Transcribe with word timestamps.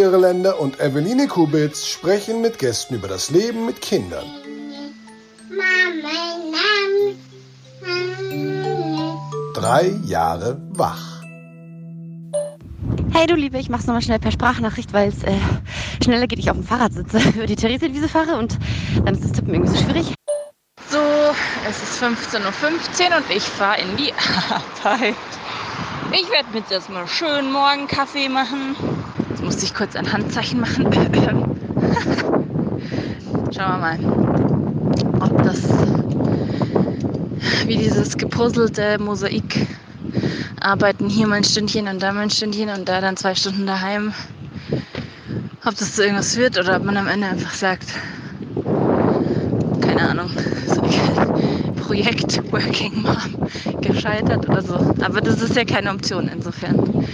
Irländer 0.00 0.58
und 0.58 0.80
Eveline 0.80 1.28
Kubitz 1.28 1.86
sprechen 1.86 2.40
mit 2.40 2.58
Gästen 2.58 2.94
über 2.94 3.06
das 3.06 3.30
Leben 3.30 3.66
mit 3.66 3.82
Kindern. 3.82 4.24
Drei 9.54 9.94
Jahre 10.06 10.58
wach. 10.70 11.20
Hey 13.12 13.26
du 13.26 13.34
Liebe, 13.34 13.58
ich 13.58 13.68
mach's 13.68 13.86
nochmal 13.86 14.00
schnell 14.00 14.18
per 14.18 14.32
Sprachnachricht, 14.32 14.94
weil 14.94 15.10
es 15.10 15.22
äh, 15.22 15.36
schneller 16.02 16.26
geht, 16.26 16.38
ich 16.38 16.50
auf 16.50 16.56
dem 16.56 16.64
Fahrrad 16.64 16.94
sitze, 16.94 17.18
über 17.34 17.46
die 17.46 17.56
Theresienwiese 17.56 18.08
fahre 18.08 18.38
und 18.38 18.58
dann 19.04 19.14
ist 19.14 19.24
das 19.24 19.32
Tippen 19.32 19.52
irgendwie 19.52 19.76
so 19.76 19.84
schwierig. 19.84 20.14
So, 20.88 20.98
es 21.68 21.82
ist 21.82 22.02
15.15 22.02 22.40
Uhr 22.40 23.16
und 23.18 23.36
ich 23.36 23.42
fahre 23.42 23.82
in 23.82 23.96
die 23.98 24.14
Arbeit. 24.82 25.14
Ich 26.12 26.30
werde 26.30 26.48
mir 26.52 26.60
jetzt 26.60 26.72
erstmal 26.72 27.06
schön 27.06 27.52
morgen 27.52 27.86
Kaffee 27.86 28.28
machen. 28.28 28.74
Jetzt 29.40 29.46
musste 29.46 29.64
ich 29.64 29.72
kurz 29.72 29.96
ein 29.96 30.12
Handzeichen 30.12 30.60
machen. 30.60 30.92
Schauen 33.56 33.56
wir 33.56 33.78
mal, 33.78 33.98
ob 35.18 35.42
das 35.42 35.62
wie 37.66 37.78
dieses 37.78 38.18
gepuzzelte 38.18 38.98
Mosaik 38.98 39.66
arbeiten 40.60 41.08
hier 41.08 41.26
mal 41.26 41.36
ein 41.36 41.44
Stündchen 41.44 41.88
und 41.88 42.02
da 42.02 42.12
mal 42.12 42.24
ein 42.24 42.30
Stündchen 42.30 42.68
und 42.68 42.86
da 42.86 43.00
dann 43.00 43.16
zwei 43.16 43.34
Stunden 43.34 43.66
daheim. 43.66 44.12
Ob 45.64 45.74
das 45.74 45.94
zu 45.94 46.02
irgendwas 46.02 46.36
wird 46.36 46.58
oder 46.58 46.76
ob 46.76 46.84
man 46.84 46.98
am 46.98 47.06
Ende 47.06 47.28
einfach 47.28 47.54
sagt, 47.54 47.94
keine 49.80 50.02
Ahnung, 50.02 50.30
Projekt 51.76 52.42
Working 52.52 52.92
Mom 53.04 53.48
gescheitert 53.80 54.46
oder 54.46 54.60
so. 54.60 54.74
Aber 55.00 55.22
das 55.22 55.40
ist 55.40 55.56
ja 55.56 55.64
keine 55.64 55.92
Option, 55.92 56.28
insofern 56.28 57.06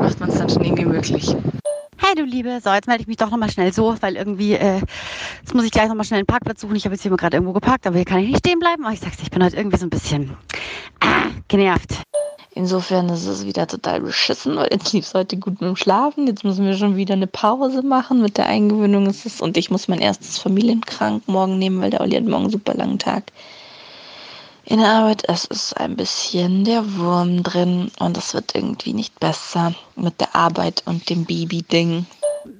macht 0.00 0.20
man 0.20 0.30
es 0.30 0.38
dann 0.38 0.48
schon 0.48 0.64
irgendwie 0.64 0.84
möglich. 0.84 1.34
Hey 2.14 2.22
du 2.22 2.30
Liebe, 2.30 2.60
so 2.62 2.70
jetzt 2.70 2.88
melde 2.88 3.00
ich 3.00 3.08
mich 3.08 3.16
doch 3.16 3.30
nochmal 3.30 3.50
schnell 3.50 3.72
so, 3.72 3.96
weil 4.02 4.16
irgendwie, 4.16 4.52
äh, 4.52 4.82
jetzt 5.40 5.54
muss 5.54 5.64
ich 5.64 5.70
gleich 5.70 5.88
nochmal 5.88 6.04
schnell 6.04 6.18
einen 6.18 6.26
Parkplatz 6.26 6.60
suchen. 6.60 6.76
Ich 6.76 6.84
habe 6.84 6.94
jetzt 6.94 7.00
hier 7.00 7.10
mal 7.10 7.16
gerade 7.16 7.38
irgendwo 7.38 7.54
geparkt, 7.54 7.86
aber 7.86 7.96
hier 7.96 8.04
kann 8.04 8.18
ich 8.18 8.28
nicht 8.28 8.40
stehen 8.40 8.58
bleiben. 8.58 8.84
Aber 8.84 8.92
ich 8.92 9.00
sag's, 9.00 9.16
ich 9.22 9.30
bin 9.30 9.42
heute 9.42 9.56
irgendwie 9.56 9.78
so 9.78 9.86
ein 9.86 9.88
bisschen 9.88 10.36
ah, 11.00 11.30
genervt. 11.48 12.02
Insofern 12.54 13.08
ist 13.08 13.24
es 13.24 13.46
wieder 13.46 13.66
total 13.66 14.02
beschissen, 14.02 14.56
weil 14.56 14.68
jetzt 14.70 14.92
lief 14.92 15.06
es 15.06 15.14
heute 15.14 15.38
gut 15.38 15.62
mit 15.62 15.70
dem 15.70 15.76
Schlafen. 15.76 16.26
Jetzt 16.26 16.44
müssen 16.44 16.66
wir 16.66 16.74
schon 16.74 16.96
wieder 16.96 17.14
eine 17.14 17.28
Pause 17.28 17.80
machen. 17.80 18.20
Mit 18.20 18.36
der 18.36 18.44
Eingewöhnung 18.44 19.06
ist 19.06 19.24
es. 19.24 19.40
Und 19.40 19.56
ich 19.56 19.70
muss 19.70 19.88
mein 19.88 20.00
erstes 20.00 20.36
Familienkrank 20.36 21.26
morgen 21.28 21.58
nehmen, 21.58 21.80
weil 21.80 21.88
der 21.88 22.02
Olli 22.02 22.16
hat 22.16 22.24
morgen 22.24 22.42
einen 22.42 22.52
super 22.52 22.74
langen 22.74 22.98
Tag 22.98 23.24
in 24.64 24.78
der 24.78 24.88
Arbeit. 24.88 25.24
Es 25.28 25.44
ist 25.44 25.76
ein 25.78 25.96
bisschen 25.96 26.64
der 26.64 26.96
Wurm 26.96 27.42
drin 27.42 27.90
und 27.98 28.16
es 28.16 28.34
wird 28.34 28.54
irgendwie 28.54 28.92
nicht 28.92 29.18
besser 29.20 29.74
mit 29.96 30.20
der 30.20 30.34
Arbeit 30.34 30.82
und 30.86 31.08
dem 31.10 31.24
Baby-Ding. 31.24 32.06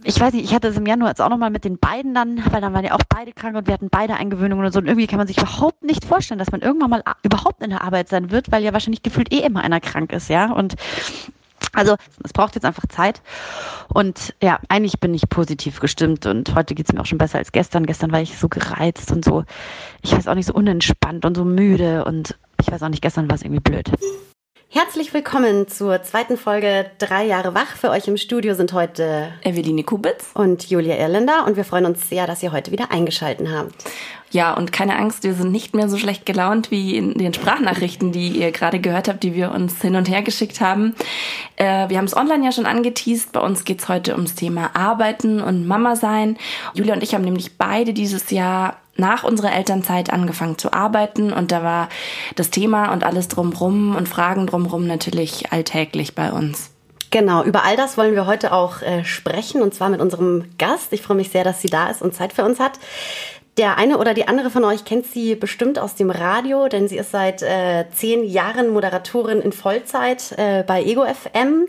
Ich 0.05 0.20
weiß 0.20 0.33
nicht, 0.33 0.44
ich 0.44 0.55
hatte 0.55 0.69
es 0.69 0.77
im 0.77 0.86
Januar 0.86 1.11
jetzt 1.11 1.20
auch 1.20 1.28
nochmal 1.28 1.50
mit 1.50 1.64
den 1.64 1.78
beiden 1.78 2.14
dann, 2.14 2.42
weil 2.50 2.61
dann 2.61 2.72
waren 2.72 2.84
ja 2.84 2.94
auch 2.94 3.03
beide 3.09 3.33
krank 3.33 3.56
und 3.56 3.67
wir 3.67 3.75
hatten 3.75 3.89
beide 3.91 4.14
Eingewöhnungen 4.14 4.64
und 4.64 4.72
so. 4.72 4.78
Und 4.78 4.86
irgendwie 4.86 5.06
kann 5.06 5.19
man 5.19 5.27
sich 5.27 5.39
überhaupt 5.39 5.83
nicht 5.83 6.05
vorstellen, 6.05 6.39
dass 6.39 6.53
man 6.53 6.61
irgendwann 6.61 6.91
mal 6.91 7.03
überhaupt 7.22 7.62
in 7.62 7.70
der 7.70 7.83
Arbeit 7.83 8.09
sein 8.09 8.31
wird, 8.31 8.53
weil 8.53 8.62
ja 8.62 8.72
wahrscheinlich 8.72 9.03
gefühlt 9.03 9.33
eh 9.33 9.41
immer 9.41 9.62
einer 9.62 9.81
krank 9.81 10.12
ist, 10.12 10.28
ja. 10.28 10.53
Und 10.53 10.75
also 11.75 11.97
es 12.25 12.33
braucht 12.33 12.55
jetzt 12.55 12.65
einfach 12.65 12.87
Zeit. 12.89 13.23
Und 13.92 14.34
ja, 14.42 14.59
eigentlich 14.69 15.01
bin 15.01 15.15
ich 15.15 15.28
positiv 15.28 15.81
gestimmt 15.81 16.27
und 16.27 16.55
heute 16.55 16.75
geht 16.75 16.87
es 16.89 16.95
mir 16.95 17.01
auch 17.01 17.06
schon 17.06 17.19
besser 17.19 17.39
als 17.39 17.53
gestern. 17.53 17.87
Gestern 17.87 18.12
war 18.12 18.20
ich 18.20 18.39
so 18.39 18.48
gereizt 18.48 19.11
und 19.12 19.25
so, 19.25 19.45
ich 20.03 20.12
weiß 20.12 20.28
auch 20.28 20.34
nicht, 20.34 20.47
so 20.47 20.55
unentspannt 20.55 21.25
und 21.25 21.37
so 21.37 21.45
müde 21.45 22.05
und 22.05 22.39
ich 22.61 22.70
weiß 22.70 22.83
auch 22.83 22.89
nicht, 22.89 23.03
gestern 23.03 23.28
war 23.28 23.37
es 23.37 23.43
irgendwie 23.43 23.61
blöd. 23.61 23.91
Herzlich 24.75 25.12
willkommen 25.12 25.69
zur 25.69 26.03
zweiten 26.03 26.38
Folge 26.38 26.91
Drei 26.99 27.27
Jahre 27.27 27.55
wach. 27.55 27.77
Für 27.77 27.91
euch 27.91 28.09
im 28.09 28.16
Studio 28.16 28.54
sind 28.54 28.72
heute 28.72 29.31
Eveline 29.43 29.84
Kubitz 29.84 30.31
und 30.33 30.71
Julia 30.71 30.97
Irländer 30.97 31.44
und 31.47 31.56
wir 31.56 31.65
freuen 31.65 31.84
uns 31.84 32.09
sehr, 32.09 32.27
dass 32.27 32.43
ihr 32.43 32.53
heute 32.53 32.72
wieder 32.72 32.91
eingeschalten 32.91 33.54
habt. 33.54 33.75
Ja, 34.32 34.54
und 34.54 34.72
keine 34.72 34.97
Angst, 34.97 35.25
wir 35.25 35.34
sind 35.34 35.53
nicht 35.53 35.75
mehr 35.75 35.91
so 35.91 35.98
schlecht 35.98 36.25
gelaunt 36.25 36.70
wie 36.70 36.97
in 36.97 37.12
den 37.12 37.34
Sprachnachrichten, 37.34 38.12
die 38.12 38.28
ihr 38.28 38.50
gerade 38.50 38.81
gehört 38.81 39.06
habt, 39.06 39.22
die 39.22 39.34
wir 39.34 39.53
uns 39.53 39.82
hin 39.82 39.94
und 39.94 40.09
her 40.09 40.22
geschickt 40.22 40.62
haben. 40.62 40.94
Äh, 41.56 41.91
wir 41.91 41.98
haben 41.98 42.06
es 42.06 42.16
online 42.16 42.42
ja 42.42 42.50
schon 42.50 42.65
angeteased. 42.65 43.32
Bei 43.32 43.41
uns 43.41 43.65
geht's 43.65 43.91
heute 43.91 44.15
ums 44.15 44.34
Thema 44.34 44.71
Arbeiten 44.72 45.42
und 45.42 45.66
Mama 45.66 45.97
sein. 45.97 46.38
Julia 46.72 46.94
und 46.94 47.03
ich 47.03 47.15
haben 47.15 47.25
nämlich 47.25 47.59
beide 47.59 47.92
dieses 47.92 48.31
Jahr 48.31 48.78
nach 48.97 49.22
unserer 49.22 49.53
Elternzeit 49.53 50.10
angefangen 50.10 50.56
zu 50.56 50.72
arbeiten 50.72 51.32
und 51.32 51.53
da 51.53 51.62
war 51.62 51.88
das 52.34 52.50
Thema 52.50 52.92
und 52.92 53.04
alles 53.04 53.28
drumrum 53.28 53.97
und 53.97 54.09
Fragen 54.09 54.47
drumrum 54.47 54.87
natürlich 54.87 55.53
alltäglich 55.53 56.15
bei 56.15 56.32
uns. 56.32 56.71
Genau, 57.10 57.42
über 57.44 57.65
all 57.65 57.76
das 57.76 57.98
wollen 57.98 58.15
wir 58.15 58.26
heute 58.26 58.53
auch 58.53 58.81
äh, 58.81 59.04
sprechen 59.04 59.60
und 59.60 59.75
zwar 59.75 59.91
mit 59.91 60.00
unserem 60.00 60.44
Gast. 60.56 60.94
Ich 60.94 61.03
freue 61.03 61.19
mich 61.19 61.31
sehr, 61.31 61.44
dass 61.44 61.60
sie 61.60 61.69
da 61.69 61.91
ist 61.91 62.00
und 62.00 62.15
Zeit 62.15 62.32
für 62.32 62.44
uns 62.44 62.59
hat. 62.59 62.78
Der 63.59 63.77
eine 63.77 63.99
oder 63.99 64.15
die 64.15 64.29
andere 64.29 64.49
von 64.49 64.65
euch 64.65 64.87
kennt 64.87 65.05
sie 65.05 65.35
bestimmt 65.35 65.79
aus 65.79 65.95
dem 65.95 66.11
Radio, 66.11 66.69
denn 66.69 66.89
sie 66.89 66.97
ist 66.97 67.11
seit 67.11 67.43
äh, 67.43 67.85
zehn 67.95 68.25
Jahren 68.25 68.71
Moderatorin 68.71 69.43
in 69.43 69.53
Vollzeit 69.53 70.33
äh, 70.39 70.65
bei 70.67 70.83
Ego 70.83 71.05
FM. 71.05 71.67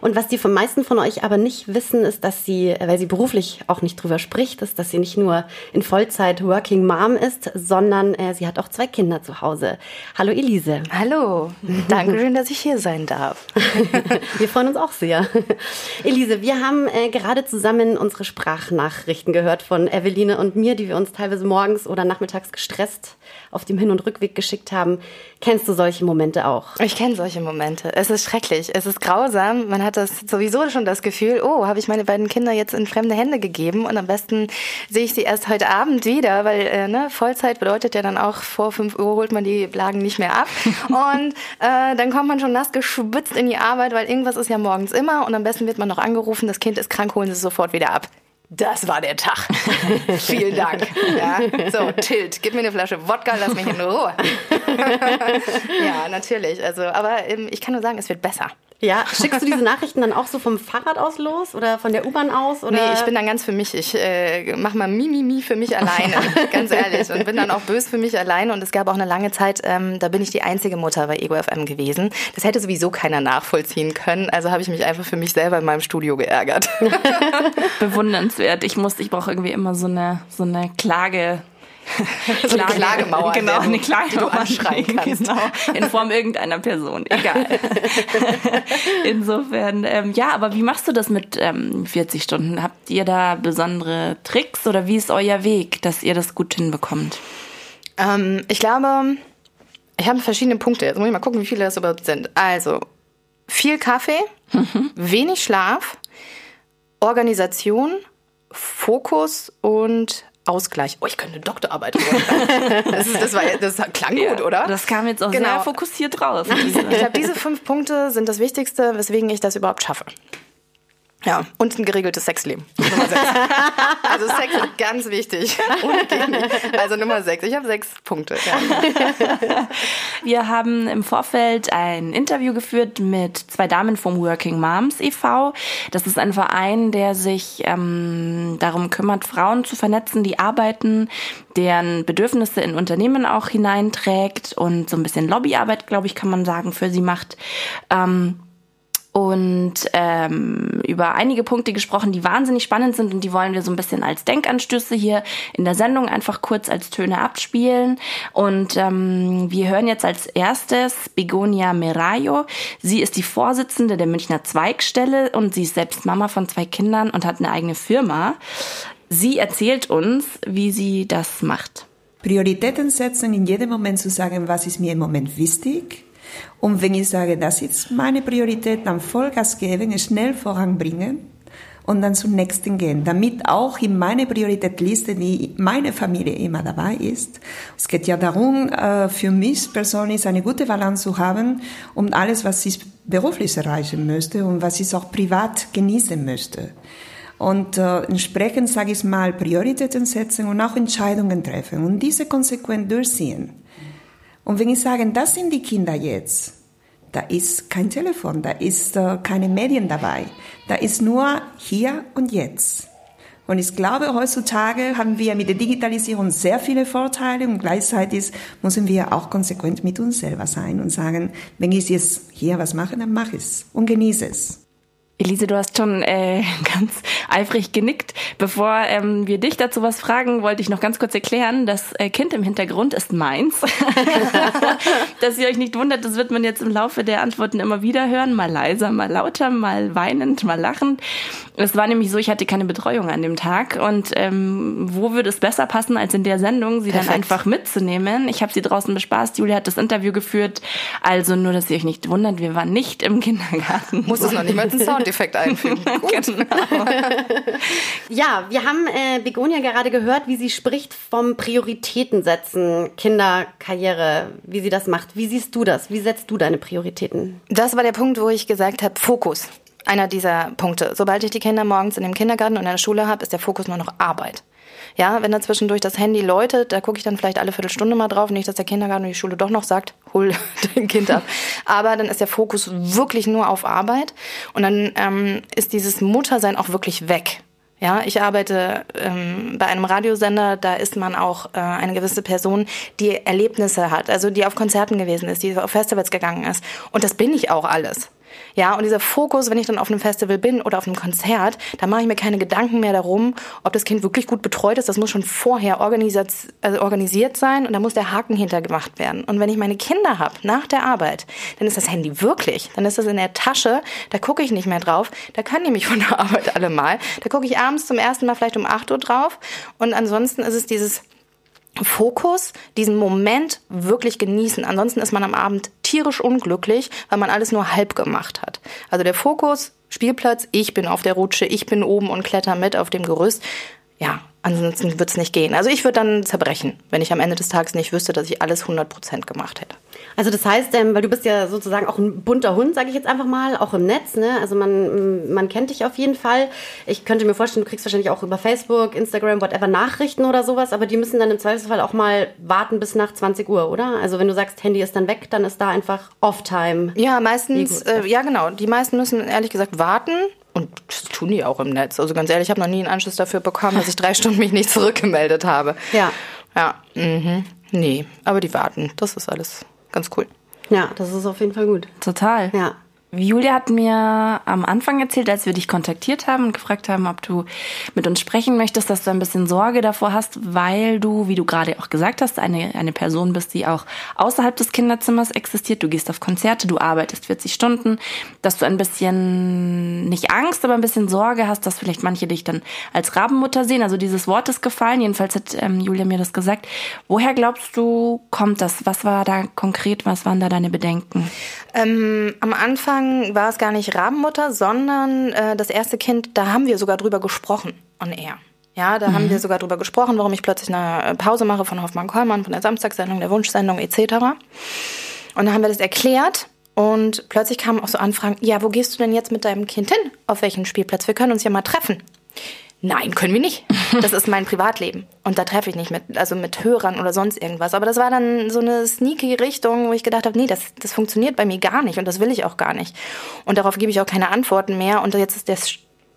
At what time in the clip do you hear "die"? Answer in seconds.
0.28-0.38, 20.76-20.88, 39.42-39.66, 43.48-43.56, 70.30-70.42, 84.10-84.16, 140.22-140.38, 152.12-152.22, 153.24-153.32, 163.16-163.22, 185.14-185.54, 205.52-205.60, 271.30-271.38, 279.08-279.14, 293.00-293.26, 294.30-294.46, 295.42-295.54, 315.64-315.70, 350.86-350.96, 358.50-358.66, 361.28-361.44, 368.40-368.54, 383.54-383.64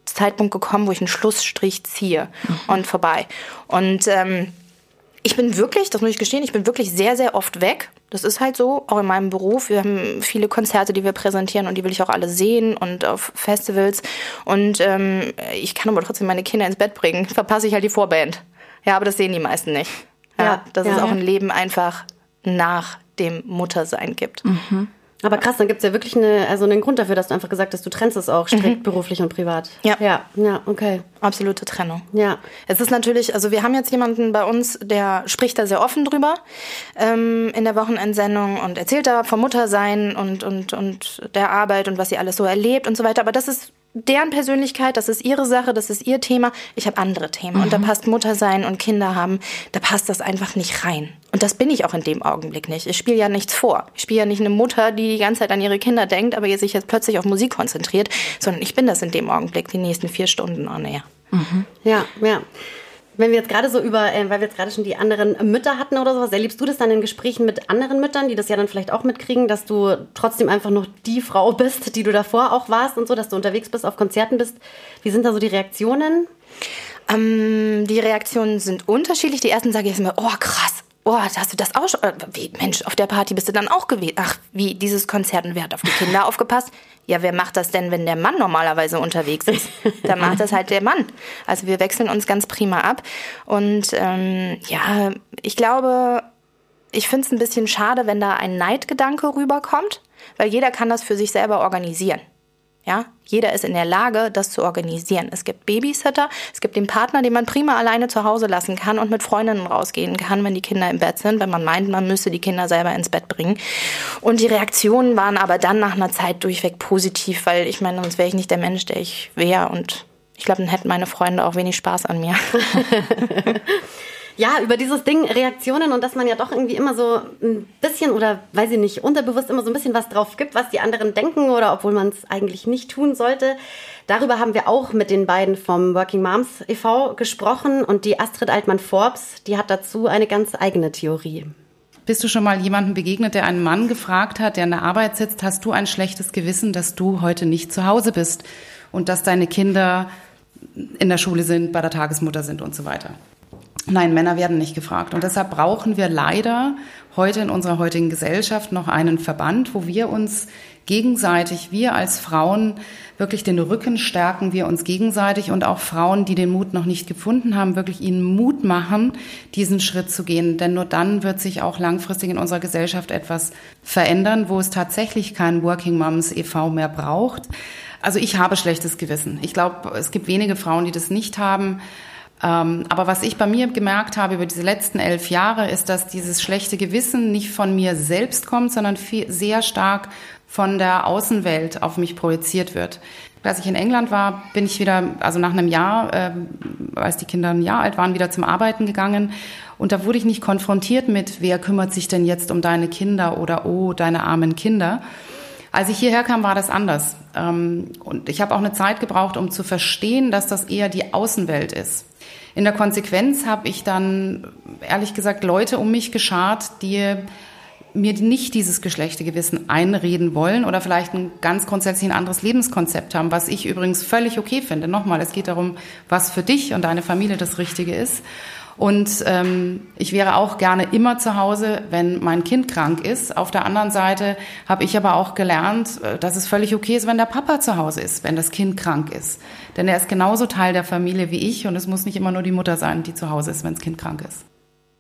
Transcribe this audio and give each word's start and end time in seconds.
Zeitpunkt 0.06 0.52
gekommen, 0.52 0.88
wo 0.88 0.92
ich 0.92 1.00
einen 1.00 1.08
Schlussstrich 1.08 1.84
ziehe 1.84 2.28
mhm. 2.48 2.60
und 2.68 2.88
vorbei. 2.88 3.28
Und 3.68 4.08
ähm, 4.08 4.52
ich 5.24 5.36
bin 5.36 5.58
wirklich, 5.58 5.90
das 5.90 6.02
muss 6.02 6.10
ich 6.10 6.18
gestehen, 6.18 6.44
ich 6.44 6.52
bin 6.52 6.66
wirklich 6.66 6.92
sehr, 6.92 7.16
sehr 7.16 7.36
oft 7.36 7.62
weg. 7.62 7.90
Das 8.10 8.24
ist 8.24 8.40
halt 8.40 8.58
so, 8.58 8.86
auch 8.88 8.98
in 8.98 9.06
meinem 9.06 9.30
Beruf. 9.30 9.70
Wir 9.70 9.80
haben 9.80 10.22
viele 10.22 10.48
Konzerte, 10.48 10.94
die 10.94 11.04
wir 11.04 11.12
präsentieren 11.12 11.68
und 11.68 11.76
die 11.76 11.84
will 11.84 11.92
ich 11.92 12.02
auch 12.02 12.10
alle 12.10 12.28
sehen 12.28 12.76
und 12.76 13.06
auf 13.06 13.32
Festivals. 13.36 14.02
Und 14.46 14.82
ähm, 14.82 15.34
ich 15.54 15.76
kann 15.76 15.92
aber 15.92 16.04
trotzdem 16.04 16.28
meine 16.28 16.44
Kinder 16.44 16.66
ins 16.66 16.76
Bett 16.76 16.94
bringen. 16.94 17.26
Verpasse 17.30 17.68
ich 17.68 17.74
halt 17.74 17.84
die 17.84 17.90
Vorband. 17.90 18.44
Ja, 18.84 18.96
aber 18.96 19.06
das 19.06 19.18
sehen 19.18 19.34
die 19.34 19.40
meisten 19.40 19.74
nicht. 19.74 19.92
Ja, 20.38 20.46
ja 20.46 20.66
dass 20.74 20.88
ja, 20.88 20.96
es 20.96 21.02
auch 21.02 21.12
ein 21.12 21.22
Leben 21.22 21.52
einfach 21.52 22.06
nach 22.44 22.98
dem 23.20 23.44
Muttersein 23.46 24.16
gibt. 24.16 24.46
Mhm. 24.46 24.88
Aber 25.22 25.38
krass, 25.38 25.58
dann 25.58 25.68
gibt 25.68 25.80
es 25.80 25.84
ja 25.84 25.92
wirklich 25.92 26.16
eine, 26.16 26.48
also 26.48 26.64
einen 26.64 26.80
Grund 26.80 26.98
dafür, 26.98 27.16
dass 27.16 27.28
du 27.28 27.34
einfach 27.34 27.50
gesagt 27.50 27.74
hast, 27.74 27.86
du 27.86 27.90
trennst 27.90 28.16
es 28.16 28.30
auch 28.30 28.48
strikt 28.48 28.80
mhm. 28.80 28.84
beruflich 28.84 29.22
und 29.22 29.30
privat. 29.30 29.70
Ja. 29.84 29.98
Ja, 30.00 30.26
ja, 30.36 30.62
okay. 30.66 31.02
Absolute 31.20 31.66
Trennung. 31.66 32.02
Ja. 32.14 32.38
Es 32.68 32.80
ist 32.80 32.90
natürlich, 32.90 33.34
also 33.34 33.52
wir 33.52 33.62
haben 33.62 33.74
jetzt 33.74 33.92
jemanden 33.92 34.32
bei 34.32 34.46
uns, 34.46 34.80
der 34.82 35.24
spricht 35.26 35.60
da 35.60 35.68
sehr 35.68 35.82
offen 35.82 36.06
drüber 36.06 36.36
ähm, 36.96 37.52
in 37.54 37.66
der 37.66 37.76
Wochenendsendung 37.76 38.60
und 38.62 38.78
erzählt 38.78 39.08
da 39.08 39.24
vom 39.26 39.42
Muttersein 39.42 40.16
und, 40.16 40.44
und, 40.44 40.72
und 40.72 41.30
der 41.36 41.52
Arbeit 41.52 41.90
und 41.90 41.98
was 41.98 42.10
sie 42.10 42.18
alles 42.18 42.38
so 42.38 42.46
erlebt 42.46 42.88
und 42.88 42.96
so 42.96 43.04
weiter. 43.04 43.22
Aber 43.22 43.34
das 43.34 43.50
ist 43.50 43.74
deren 43.94 44.30
Persönlichkeit, 44.30 44.96
das 44.96 45.10
ist 45.10 45.26
ihre 45.26 45.46
Sache, 45.46 45.74
das 45.74 45.90
ist 45.90 46.06
ihr 46.08 46.22
Thema. 46.22 46.54
Ich 46.76 46.88
habe 46.88 46.98
andere 46.98 47.32
Themen. 47.32 47.58
Mhm. 47.58 47.64
Und 47.64 47.74
da 47.74 47.80
mhm. 47.80 47.84
passt 47.84 48.08
Mutter 48.08 48.36
sein 48.36 48.64
und 48.64 48.80
Kinder 48.80 49.16
haben, 49.16 49.40
da 49.74 49.82
passt 49.82 50.08
das 50.08 50.22
einfach 50.22 50.56
nicht 50.56 50.86
rein. 50.86 51.10
Und 51.32 51.44
das 51.44 51.54
bin 51.54 51.70
ich 51.70 51.86
auch 51.86 51.94
in 51.94 52.02
dem 52.02 52.24
Augenblick 52.24 52.70
nicht. 52.70 52.88
Ich 52.88 52.98
spiele 52.98 53.18
ja 53.18 53.30
nichts 53.30 53.54
vor. 53.54 53.86
Ich 53.94 54.02
spiele 54.02 54.22
ja 54.22 54.26
nicht 54.26 54.40
eine 54.40 54.50
Mutter, 54.50 54.92
die 54.92 55.10
die 55.10 55.20
ganze 55.20 55.40
Zeit 55.40 55.52
an 55.52 55.62
ihre 55.62 55.78
Kinder 55.78 56.06
denkt, 56.06 56.36
aber 56.36 56.48
sich 56.58 56.74
jetzt 56.74 56.88
plötzlich 56.88 57.20
auf 57.20 57.26
Musik 57.26 57.56
konzentriert, 57.56 58.10
sondern 58.40 58.62
ich 58.62 58.74
bin 58.74 58.88
das 58.88 59.02
in 59.02 59.12
dem 59.12 59.30
Augenblick, 59.30 59.68
die 59.68 59.78
nächsten 59.78 60.08
vier 60.08 60.28
Stunden 60.28 60.68
on 60.68 60.86
air. 60.86 61.04
Mhm. 61.32 61.66
Ja, 61.84 62.06
ja. 62.22 62.42
Wenn 63.20 63.32
wir 63.32 63.38
jetzt 63.38 63.50
gerade 63.50 63.70
so 63.70 63.82
über, 63.82 64.14
äh, 64.14 64.30
weil 64.30 64.40
wir 64.40 64.48
jetzt 64.48 64.56
gerade 64.56 64.72
schon 64.72 64.86
die 64.86 64.96
anderen 64.96 65.52
Mütter 65.52 65.78
hatten 65.78 65.98
oder 65.98 66.14
sowas, 66.14 66.32
erlebst 66.32 66.60
du 66.62 66.66
das 66.66 66.78
dann 66.78 66.90
in 66.90 67.02
Gesprächen 67.02 67.46
mit 67.46 67.70
anderen 67.70 68.00
Müttern, 68.00 68.30
die 68.30 68.36
das 68.36 68.48
ja 68.48 68.56
dann 68.56 68.70
vielleicht 68.70 68.94
auch 68.94 69.04
mitkriegen, 69.04 69.50
dass 69.50 69.66
du 69.66 70.08
trotzdem 70.14 70.48
einfach 70.48 70.70
noch 70.70 70.88
die 71.06 71.20
Frau 71.20 71.52
bist, 71.54 71.98
die 71.98 72.04
du 72.04 72.14
davor 72.14 72.54
auch 72.54 72.70
warst 72.70 72.98
und 72.98 73.10
so, 73.10 73.16
dass 73.16 73.28
du 73.28 73.36
unterwegs 73.36 73.68
bist, 73.68 73.86
auf 73.86 73.98
Konzerten 73.98 74.38
bist? 74.38 74.56
Wie 75.04 75.12
sind 75.12 75.26
da 75.26 75.34
so 75.34 75.40
die 75.40 75.48
Reaktionen? 75.48 76.28
Ähm, 77.10 77.86
die 77.88 78.00
Reaktionen 78.00 78.60
sind 78.60 78.88
unterschiedlich. 78.88 79.42
Die 79.42 79.50
ersten 79.50 79.74
sage 79.74 79.90
ich 79.90 80.00
immer, 80.00 80.14
oh 80.16 80.32
krass, 80.40 80.86
oh, 81.04 81.18
hast 81.18 81.52
du 81.52 81.58
das 81.58 81.76
auch 81.76 81.88
schon? 81.88 82.02
Äh, 82.04 82.14
wie, 82.34 82.52
Mensch, 82.60 82.82
auf 82.84 82.96
der 82.96 83.08
Party 83.08 83.34
bist 83.34 83.48
du 83.48 83.52
dann 83.52 83.68
auch 83.68 83.88
gewesen. 83.88 84.16
Ach, 84.18 84.36
wie, 84.52 84.76
dieses 84.76 85.08
Konzert 85.08 85.46
und 85.46 85.56
wer 85.56 85.64
hat 85.64 85.74
auf 85.74 85.82
die 85.82 85.92
Kinder 85.92 86.26
aufgepasst? 86.26 86.72
Ja, 87.08 87.22
wer 87.22 87.34
macht 87.34 87.58
das 87.58 87.72
denn, 87.72 87.92
wenn 87.92 88.06
der 88.06 88.16
Mann 88.16 88.38
normalerweise 88.38 89.00
unterwegs 89.00 89.48
ist? 89.48 89.70
Dann 90.04 90.20
macht 90.22 90.40
das 90.40 90.52
halt 90.52 90.70
der 90.70 90.84
Mann. 90.84 91.06
Also 91.48 91.66
wir 91.66 91.80
wechseln 91.80 92.10
uns 92.10 92.28
ganz 92.28 92.46
prima 92.46 92.82
ab. 92.82 93.02
Und 93.46 93.90
ähm, 93.94 94.60
ja, 94.68 95.12
ich 95.42 95.56
glaube, 95.56 96.24
ich 96.92 97.08
finde 97.08 97.26
es 97.26 97.32
ein 97.32 97.40
bisschen 97.40 97.68
schade, 97.68 98.06
wenn 98.06 98.20
da 98.20 98.36
ein 98.36 98.58
Neidgedanke 98.58 99.36
rüberkommt, 99.36 100.02
weil 100.38 100.50
jeder 100.50 100.72
kann 100.72 100.90
das 100.90 101.04
für 101.04 101.16
sich 101.16 101.32
selber 101.32 101.62
organisieren. 101.62 102.22
Ja, 102.90 103.06
jeder 103.24 103.54
ist 103.54 103.64
in 103.64 103.76
der 103.76 103.86
Lage, 103.86 104.32
das 104.32 104.50
zu 104.50 104.64
organisieren. 104.64 105.30
Es 105.32 105.44
gibt 105.44 105.68
Babysitter, 105.68 106.28
es 106.52 106.60
gibt 106.60 106.76
den 106.76 106.88
Partner, 106.88 107.22
den 107.22 107.34
man 107.34 107.46
prima 107.46 107.78
alleine 107.78 108.08
zu 108.08 108.24
Hause 108.24 108.48
lassen 108.48 108.76
kann 108.76 108.98
und 108.98 109.12
mit 109.12 109.22
Freundinnen 109.22 109.68
rausgehen 109.68 110.18
kann, 110.18 110.44
wenn 110.44 110.56
die 110.56 110.64
Kinder 110.64 110.90
im 110.90 110.98
Bett 110.98 111.20
sind, 111.20 111.40
wenn 111.40 111.52
man 111.52 111.64
meint, 111.64 111.88
man 111.88 112.08
müsse 112.08 112.32
die 112.32 112.42
Kinder 112.42 112.68
selber 112.68 112.92
ins 112.96 113.10
Bett 113.10 113.28
bringen. 113.28 113.60
Und 114.22 114.40
die 114.40 114.48
Reaktionen 114.48 115.16
waren 115.16 115.38
aber 115.38 115.60
dann 115.60 115.78
nach 115.78 115.94
einer 115.94 116.10
Zeit 116.10 116.44
durchweg 116.44 116.80
positiv, 116.80 117.46
weil 117.46 117.68
ich 117.68 117.80
meine, 117.80 118.02
sonst 118.02 118.18
wäre 118.18 118.28
ich 118.28 118.34
nicht 118.34 118.50
der 118.50 118.58
Mensch, 118.58 118.86
der 118.86 118.98
ich 118.98 119.30
wäre 119.36 119.70
und 119.70 120.08
ich 120.36 120.46
glaube, 120.46 120.64
dann 120.64 120.72
hätten 120.72 120.88
meine 120.88 121.06
Freunde 121.06 121.46
auch 121.46 121.54
wenig 121.54 121.76
Spaß 121.76 122.08
an 122.08 122.20
mir. 122.20 122.34
ja, 124.40 124.62
über 124.64 124.78
dieses 124.78 125.04
Ding 125.04 125.26
Reaktionen 125.26 125.92
und 125.92 126.02
dass 126.02 126.16
man 126.16 126.26
ja 126.26 126.36
doch 126.36 126.54
irgendwie 126.54 126.78
immer 126.78 126.96
so 126.96 127.20
ein 127.42 127.68
bisschen 127.82 128.12
oder 128.12 128.40
weiß 128.54 128.72
ich 128.72 128.78
nicht, 128.78 129.04
unterbewusst 129.04 129.50
immer 129.50 129.64
so 129.64 129.70
ein 129.70 129.74
bisschen 129.74 129.94
was 129.94 130.08
drauf 130.08 130.38
gibt, 130.38 130.56
was 130.56 130.70
die 130.70 130.80
anderen 130.80 131.14
denken 131.14 131.50
oder 131.50 131.74
obwohl 131.74 131.92
man 131.92 132.08
es 132.08 132.24
eigentlich 132.30 132.66
nicht 132.66 132.90
tun 132.90 133.16
sollte. 133.16 133.58
Darüber 134.08 134.40
haben 134.40 134.54
wir 134.54 134.70
auch 134.70 134.94
mit 134.94 135.10
den 135.10 135.26
beiden 135.26 135.58
vom 135.58 135.94
Working 135.94 136.22
Moms 136.22 136.64
e.V. 136.70 137.16
gesprochen 137.16 137.84
und 137.84 138.06
die 138.06 138.18
Astrid 138.18 138.50
Altmann-Forbes, 138.50 139.44
die 139.46 139.58
hat 139.58 139.70
dazu 139.70 140.08
eine 140.08 140.26
ganz 140.26 140.56
eigene 140.58 140.94
Theorie. 140.94 141.46
Bist 142.06 142.24
du 142.24 142.30
schon 142.30 142.46
mal 142.46 142.62
jemandem 142.62 142.94
begegnet, 142.94 143.34
der 143.36 143.44
einen 143.44 143.62
Mann 143.62 143.90
gefragt 143.90 144.40
hat, 144.40 144.56
der 144.56 144.64
in 144.64 144.72
der 144.72 144.84
Arbeit 144.84 145.18
sitzt, 145.18 145.44
hast 145.44 145.66
du 145.66 145.74
ein 145.74 145.86
schlechtes 145.86 146.32
Gewissen, 146.32 146.72
dass 146.72 146.96
du 146.96 147.20
heute 147.20 147.46
nicht 147.46 147.74
zu 147.74 147.86
Hause 147.86 148.14
bist 148.14 148.46
und 148.94 149.10
dass 149.10 149.22
deine 149.22 149.48
Kinder 149.48 150.10
in 150.98 151.10
der 151.10 151.18
Schule 151.18 151.44
sind, 151.44 151.74
bei 151.74 151.82
der 151.82 151.92
Tagesmutter 151.92 152.42
sind 152.42 152.62
und 152.62 152.74
so 152.74 152.86
weiter? 152.86 153.10
Nein, 153.86 154.14
Männer 154.14 154.38
werden 154.38 154.58
nicht 154.58 154.76
gefragt. 154.76 155.14
Und 155.14 155.24
deshalb 155.24 155.52
brauchen 155.52 155.98
wir 155.98 156.10
leider 156.10 156.76
heute 157.16 157.40
in 157.40 157.50
unserer 157.50 157.80
heutigen 157.80 158.10
Gesellschaft 158.10 158.72
noch 158.72 158.88
einen 158.88 159.18
Verband, 159.18 159.74
wo 159.74 159.88
wir 159.88 160.10
uns 160.10 160.48
gegenseitig, 160.86 161.70
wir 161.72 161.94
als 161.94 162.20
Frauen 162.20 162.76
wirklich 163.20 163.44
den 163.44 163.60
Rücken 163.60 163.98
stärken, 163.98 164.54
wir 164.54 164.66
uns 164.66 164.84
gegenseitig 164.84 165.52
und 165.52 165.64
auch 165.64 165.78
Frauen, 165.78 166.26
die 166.26 166.34
den 166.34 166.50
Mut 166.50 166.74
noch 166.74 166.86
nicht 166.86 167.08
gefunden 167.08 167.56
haben, 167.56 167.76
wirklich 167.76 168.02
ihnen 168.02 168.24
Mut 168.24 168.64
machen, 168.64 169.14
diesen 169.54 169.80
Schritt 169.80 170.10
zu 170.10 170.24
gehen. 170.24 170.58
Denn 170.58 170.74
nur 170.74 170.86
dann 170.86 171.22
wird 171.22 171.40
sich 171.40 171.62
auch 171.62 171.78
langfristig 171.78 172.30
in 172.30 172.40
unserer 172.40 172.60
Gesellschaft 172.60 173.12
etwas 173.12 173.52
verändern, 173.84 174.50
wo 174.50 174.60
es 174.60 174.72
tatsächlich 174.72 175.36
kein 175.36 175.62
Working 175.62 175.98
Moms 175.98 176.32
e.V. 176.32 176.70
mehr 176.70 176.90
braucht. 176.90 177.44
Also 178.02 178.18
ich 178.18 178.38
habe 178.38 178.56
schlechtes 178.56 178.98
Gewissen. 178.98 179.40
Ich 179.42 179.54
glaube, 179.54 179.92
es 179.98 180.10
gibt 180.10 180.28
wenige 180.28 180.56
Frauen, 180.56 180.86
die 180.86 180.92
das 180.92 181.10
nicht 181.10 181.38
haben. 181.38 181.82
Ähm, 182.42 182.86
aber 182.90 183.08
was 183.08 183.24
ich 183.24 183.38
bei 183.38 183.48
mir 183.48 183.68
gemerkt 183.68 184.16
habe 184.18 184.36
über 184.36 184.46
diese 184.46 184.62
letzten 184.62 185.00
elf 185.00 185.30
Jahre, 185.30 185.70
ist, 185.70 185.90
dass 185.90 186.08
dieses 186.08 186.42
schlechte 186.42 186.78
Gewissen 186.78 187.32
nicht 187.32 187.52
von 187.52 187.76
mir 187.76 187.96
selbst 187.96 188.46
kommt, 188.48 188.72
sondern 188.72 188.98
viel, 188.98 189.30
sehr 189.30 189.62
stark 189.62 190.10
von 190.48 190.78
der 190.78 191.06
Außenwelt 191.06 191.84
auf 191.84 191.98
mich 191.98 192.16
projiziert 192.16 192.76
wird. 192.76 193.00
Als 193.44 193.60
ich 193.60 193.68
in 193.68 193.76
England 193.76 194.12
war, 194.12 194.44
bin 194.54 194.66
ich 194.66 194.80
wieder, 194.80 195.16
also 195.20 195.40
nach 195.40 195.52
einem 195.52 195.68
Jahr, 195.70 196.14
äh, 196.14 196.32
als 196.96 197.18
die 197.18 197.26
Kinder 197.26 197.52
ein 197.52 197.62
Jahr 197.62 197.82
alt 197.82 197.98
waren, 197.98 198.14
wieder 198.14 198.32
zum 198.32 198.44
Arbeiten 198.44 198.86
gegangen. 198.86 199.32
Und 199.78 199.94
da 199.94 200.04
wurde 200.04 200.18
ich 200.18 200.26
nicht 200.26 200.42
konfrontiert 200.42 201.08
mit, 201.08 201.42
wer 201.42 201.58
kümmert 201.60 201.94
sich 201.94 202.10
denn 202.10 202.26
jetzt 202.26 202.52
um 202.52 202.62
deine 202.62 202.90
Kinder 202.90 203.38
oder 203.38 203.66
oh, 203.66 203.94
deine 203.94 204.24
armen 204.24 204.56
Kinder. 204.56 205.02
Als 205.72 205.88
ich 205.88 206.00
hierher 206.00 206.24
kam, 206.24 206.44
war 206.44 206.56
das 206.56 206.70
anders. 206.70 207.16
Ähm, 207.36 207.92
und 208.04 208.28
ich 208.28 208.42
habe 208.42 208.56
auch 208.56 208.60
eine 208.60 208.74
Zeit 208.74 209.00
gebraucht, 209.00 209.38
um 209.38 209.52
zu 209.52 209.64
verstehen, 209.64 210.32
dass 210.32 210.48
das 210.48 210.66
eher 210.66 210.90
die 210.90 211.14
Außenwelt 211.14 211.72
ist. 211.72 212.06
In 212.60 212.66
der 212.66 212.74
Konsequenz 212.74 213.46
habe 213.46 213.70
ich 213.70 213.86
dann, 213.86 214.46
ehrlich 214.82 215.14
gesagt, 215.14 215.46
Leute 215.46 215.80
um 215.80 215.92
mich 215.92 216.12
geschart, 216.12 216.82
die 216.82 217.16
mir 217.94 218.14
nicht 218.16 218.54
dieses 218.54 218.82
Geschlechtegewissen 218.82 219.70
einreden 219.70 220.36
wollen 220.36 220.66
oder 220.66 220.82
vielleicht 220.82 221.14
ein 221.14 221.32
ganz 221.40 221.68
grundsätzlich 221.68 222.12
ein 222.12 222.18
anderes 222.18 222.42
Lebenskonzept 222.42 223.16
haben, 223.16 223.32
was 223.32 223.48
ich 223.48 223.66
übrigens 223.66 224.04
völlig 224.04 224.40
okay 224.40 224.62
finde. 224.62 224.90
Nochmal, 224.90 225.22
es 225.22 225.32
geht 225.32 225.48
darum, 225.48 225.78
was 226.10 226.32
für 226.32 226.44
dich 226.44 226.74
und 226.74 226.82
deine 226.82 227.02
Familie 227.02 227.38
das 227.38 227.60
Richtige 227.60 227.96
ist. 227.96 228.24
Und 228.80 229.26
ähm, 229.26 229.82
ich 229.98 230.14
wäre 230.14 230.38
auch 230.38 230.58
gerne 230.58 230.88
immer 230.94 231.18
zu 231.18 231.36
Hause, 231.36 231.82
wenn 231.90 232.24
mein 232.24 232.46
Kind 232.46 232.72
krank 232.72 233.06
ist. 233.06 233.36
Auf 233.36 233.52
der 233.52 233.66
anderen 233.66 233.92
Seite 233.92 234.38
habe 234.70 234.86
ich 234.86 234.96
aber 234.96 235.16
auch 235.16 235.36
gelernt, 235.36 236.02
äh, 236.02 236.18
dass 236.18 236.38
es 236.38 236.48
völlig 236.48 236.74
okay 236.74 236.96
ist, 236.96 237.06
wenn 237.06 237.18
der 237.18 237.26
Papa 237.26 237.60
zu 237.60 237.76
Hause 237.76 238.00
ist, 238.00 238.24
wenn 238.24 238.38
das 238.38 238.52
Kind 238.52 238.78
krank 238.78 239.12
ist. 239.12 239.42
Denn 239.76 239.90
er 239.90 239.98
ist 239.98 240.08
genauso 240.08 240.46
Teil 240.46 240.72
der 240.72 240.86
Familie 240.86 241.30
wie 241.30 241.40
ich 241.50 241.68
und 241.68 241.76
es 241.76 241.88
muss 241.88 242.06
nicht 242.06 242.16
immer 242.16 242.32
nur 242.32 242.42
die 242.42 242.54
Mutter 242.54 242.78
sein, 242.78 243.04
die 243.04 243.14
zu 243.14 243.30
Hause 243.30 243.52
ist, 243.52 243.66
wenn 243.66 243.74
das 243.74 243.84
Kind 243.84 243.98
krank 243.98 244.24
ist. 244.26 244.46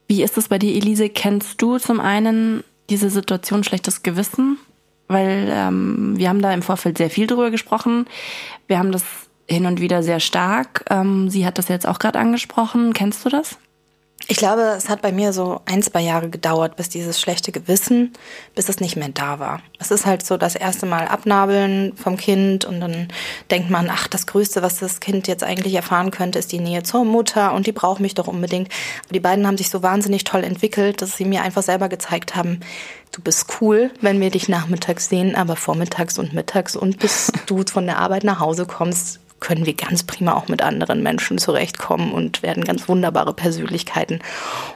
Wie 0.09 0.23
ist 0.23 0.37
es 0.37 0.49
bei 0.49 0.59
dir, 0.59 0.75
Elise? 0.75 1.07
Kennst 1.07 1.61
du 1.61 1.77
zum 1.77 2.01
einen 2.01 2.65
diese 2.89 3.09
Situation 3.09 3.63
schlechtes 3.63 4.03
Gewissen? 4.03 4.57
Weil 5.07 5.47
ähm, 5.49 6.17
wir 6.17 6.27
haben 6.27 6.41
da 6.41 6.51
im 6.53 6.63
Vorfeld 6.63 6.97
sehr 6.97 7.09
viel 7.09 7.27
drüber 7.27 7.49
gesprochen. 7.49 8.07
Wir 8.67 8.77
haben 8.77 8.91
das 8.91 9.05
hin 9.47 9.65
und 9.65 9.79
wieder 9.79 10.03
sehr 10.03 10.19
stark. 10.19 10.83
Ähm, 10.89 11.29
sie 11.29 11.45
hat 11.45 11.57
das 11.57 11.69
jetzt 11.69 11.87
auch 11.87 11.97
gerade 11.97 12.19
angesprochen. 12.19 12.91
Kennst 12.91 13.23
du 13.23 13.29
das? 13.29 13.57
Ich 14.31 14.37
glaube, 14.37 14.61
es 14.77 14.89
hat 14.89 15.01
bei 15.01 15.11
mir 15.11 15.33
so 15.33 15.59
ein, 15.65 15.81
zwei 15.81 16.01
Jahre 16.01 16.29
gedauert, 16.29 16.75
bis 16.75 16.87
dieses 16.87 17.19
schlechte 17.19 17.51
Gewissen, 17.51 18.13
bis 18.53 18.69
es 18.69 18.79
nicht 18.79 18.95
mehr 18.95 19.09
da 19.09 19.39
war. 19.39 19.63
Es 19.79 19.89
ist 19.89 20.05
halt 20.05 20.23
so 20.23 20.37
das 20.37 20.53
erste 20.53 20.85
Mal 20.85 21.07
abnabeln 21.07 21.93
vom 21.95 22.15
Kind 22.15 22.63
und 22.63 22.79
dann 22.79 23.07
denkt 23.49 23.71
man, 23.71 23.89
ach, 23.89 24.07
das 24.07 24.27
Größte, 24.27 24.61
was 24.61 24.77
das 24.77 24.99
Kind 24.99 25.27
jetzt 25.27 25.43
eigentlich 25.43 25.73
erfahren 25.73 26.11
könnte, 26.11 26.37
ist 26.37 26.51
die 26.51 26.59
Nähe 26.59 26.83
zur 26.83 27.05
Mutter 27.05 27.55
und 27.55 27.65
die 27.65 27.71
braucht 27.71 28.01
mich 28.01 28.13
doch 28.13 28.27
unbedingt. 28.27 28.71
Aber 29.05 29.13
die 29.13 29.19
beiden 29.19 29.47
haben 29.47 29.57
sich 29.57 29.71
so 29.71 29.81
wahnsinnig 29.81 30.25
toll 30.25 30.43
entwickelt, 30.43 31.01
dass 31.01 31.17
sie 31.17 31.25
mir 31.25 31.41
einfach 31.41 31.63
selber 31.63 31.89
gezeigt 31.89 32.35
haben, 32.35 32.59
du 33.11 33.23
bist 33.23 33.47
cool, 33.59 33.89
wenn 33.99 34.21
wir 34.21 34.29
dich 34.29 34.47
nachmittags 34.47 35.09
sehen, 35.09 35.35
aber 35.35 35.55
vormittags 35.55 36.19
und 36.19 36.33
mittags 36.33 36.75
und 36.75 36.99
bis 36.99 37.31
du 37.47 37.63
von 37.65 37.87
der 37.87 37.97
Arbeit 37.97 38.25
nach 38.25 38.39
Hause 38.39 38.67
kommst, 38.67 39.21
können 39.39 39.65
wir 39.65 39.73
ganz 39.73 40.03
prima 40.03 40.33
auch 40.33 40.47
mit 40.47 40.61
anderen 40.61 41.03
Menschen 41.03 41.37
zurechtkommen 41.37 42.11
und 42.11 42.43
werden 42.43 42.63
ganz 42.63 42.87
wunderbare 42.87 43.33
Persönlichkeiten. 43.33 44.19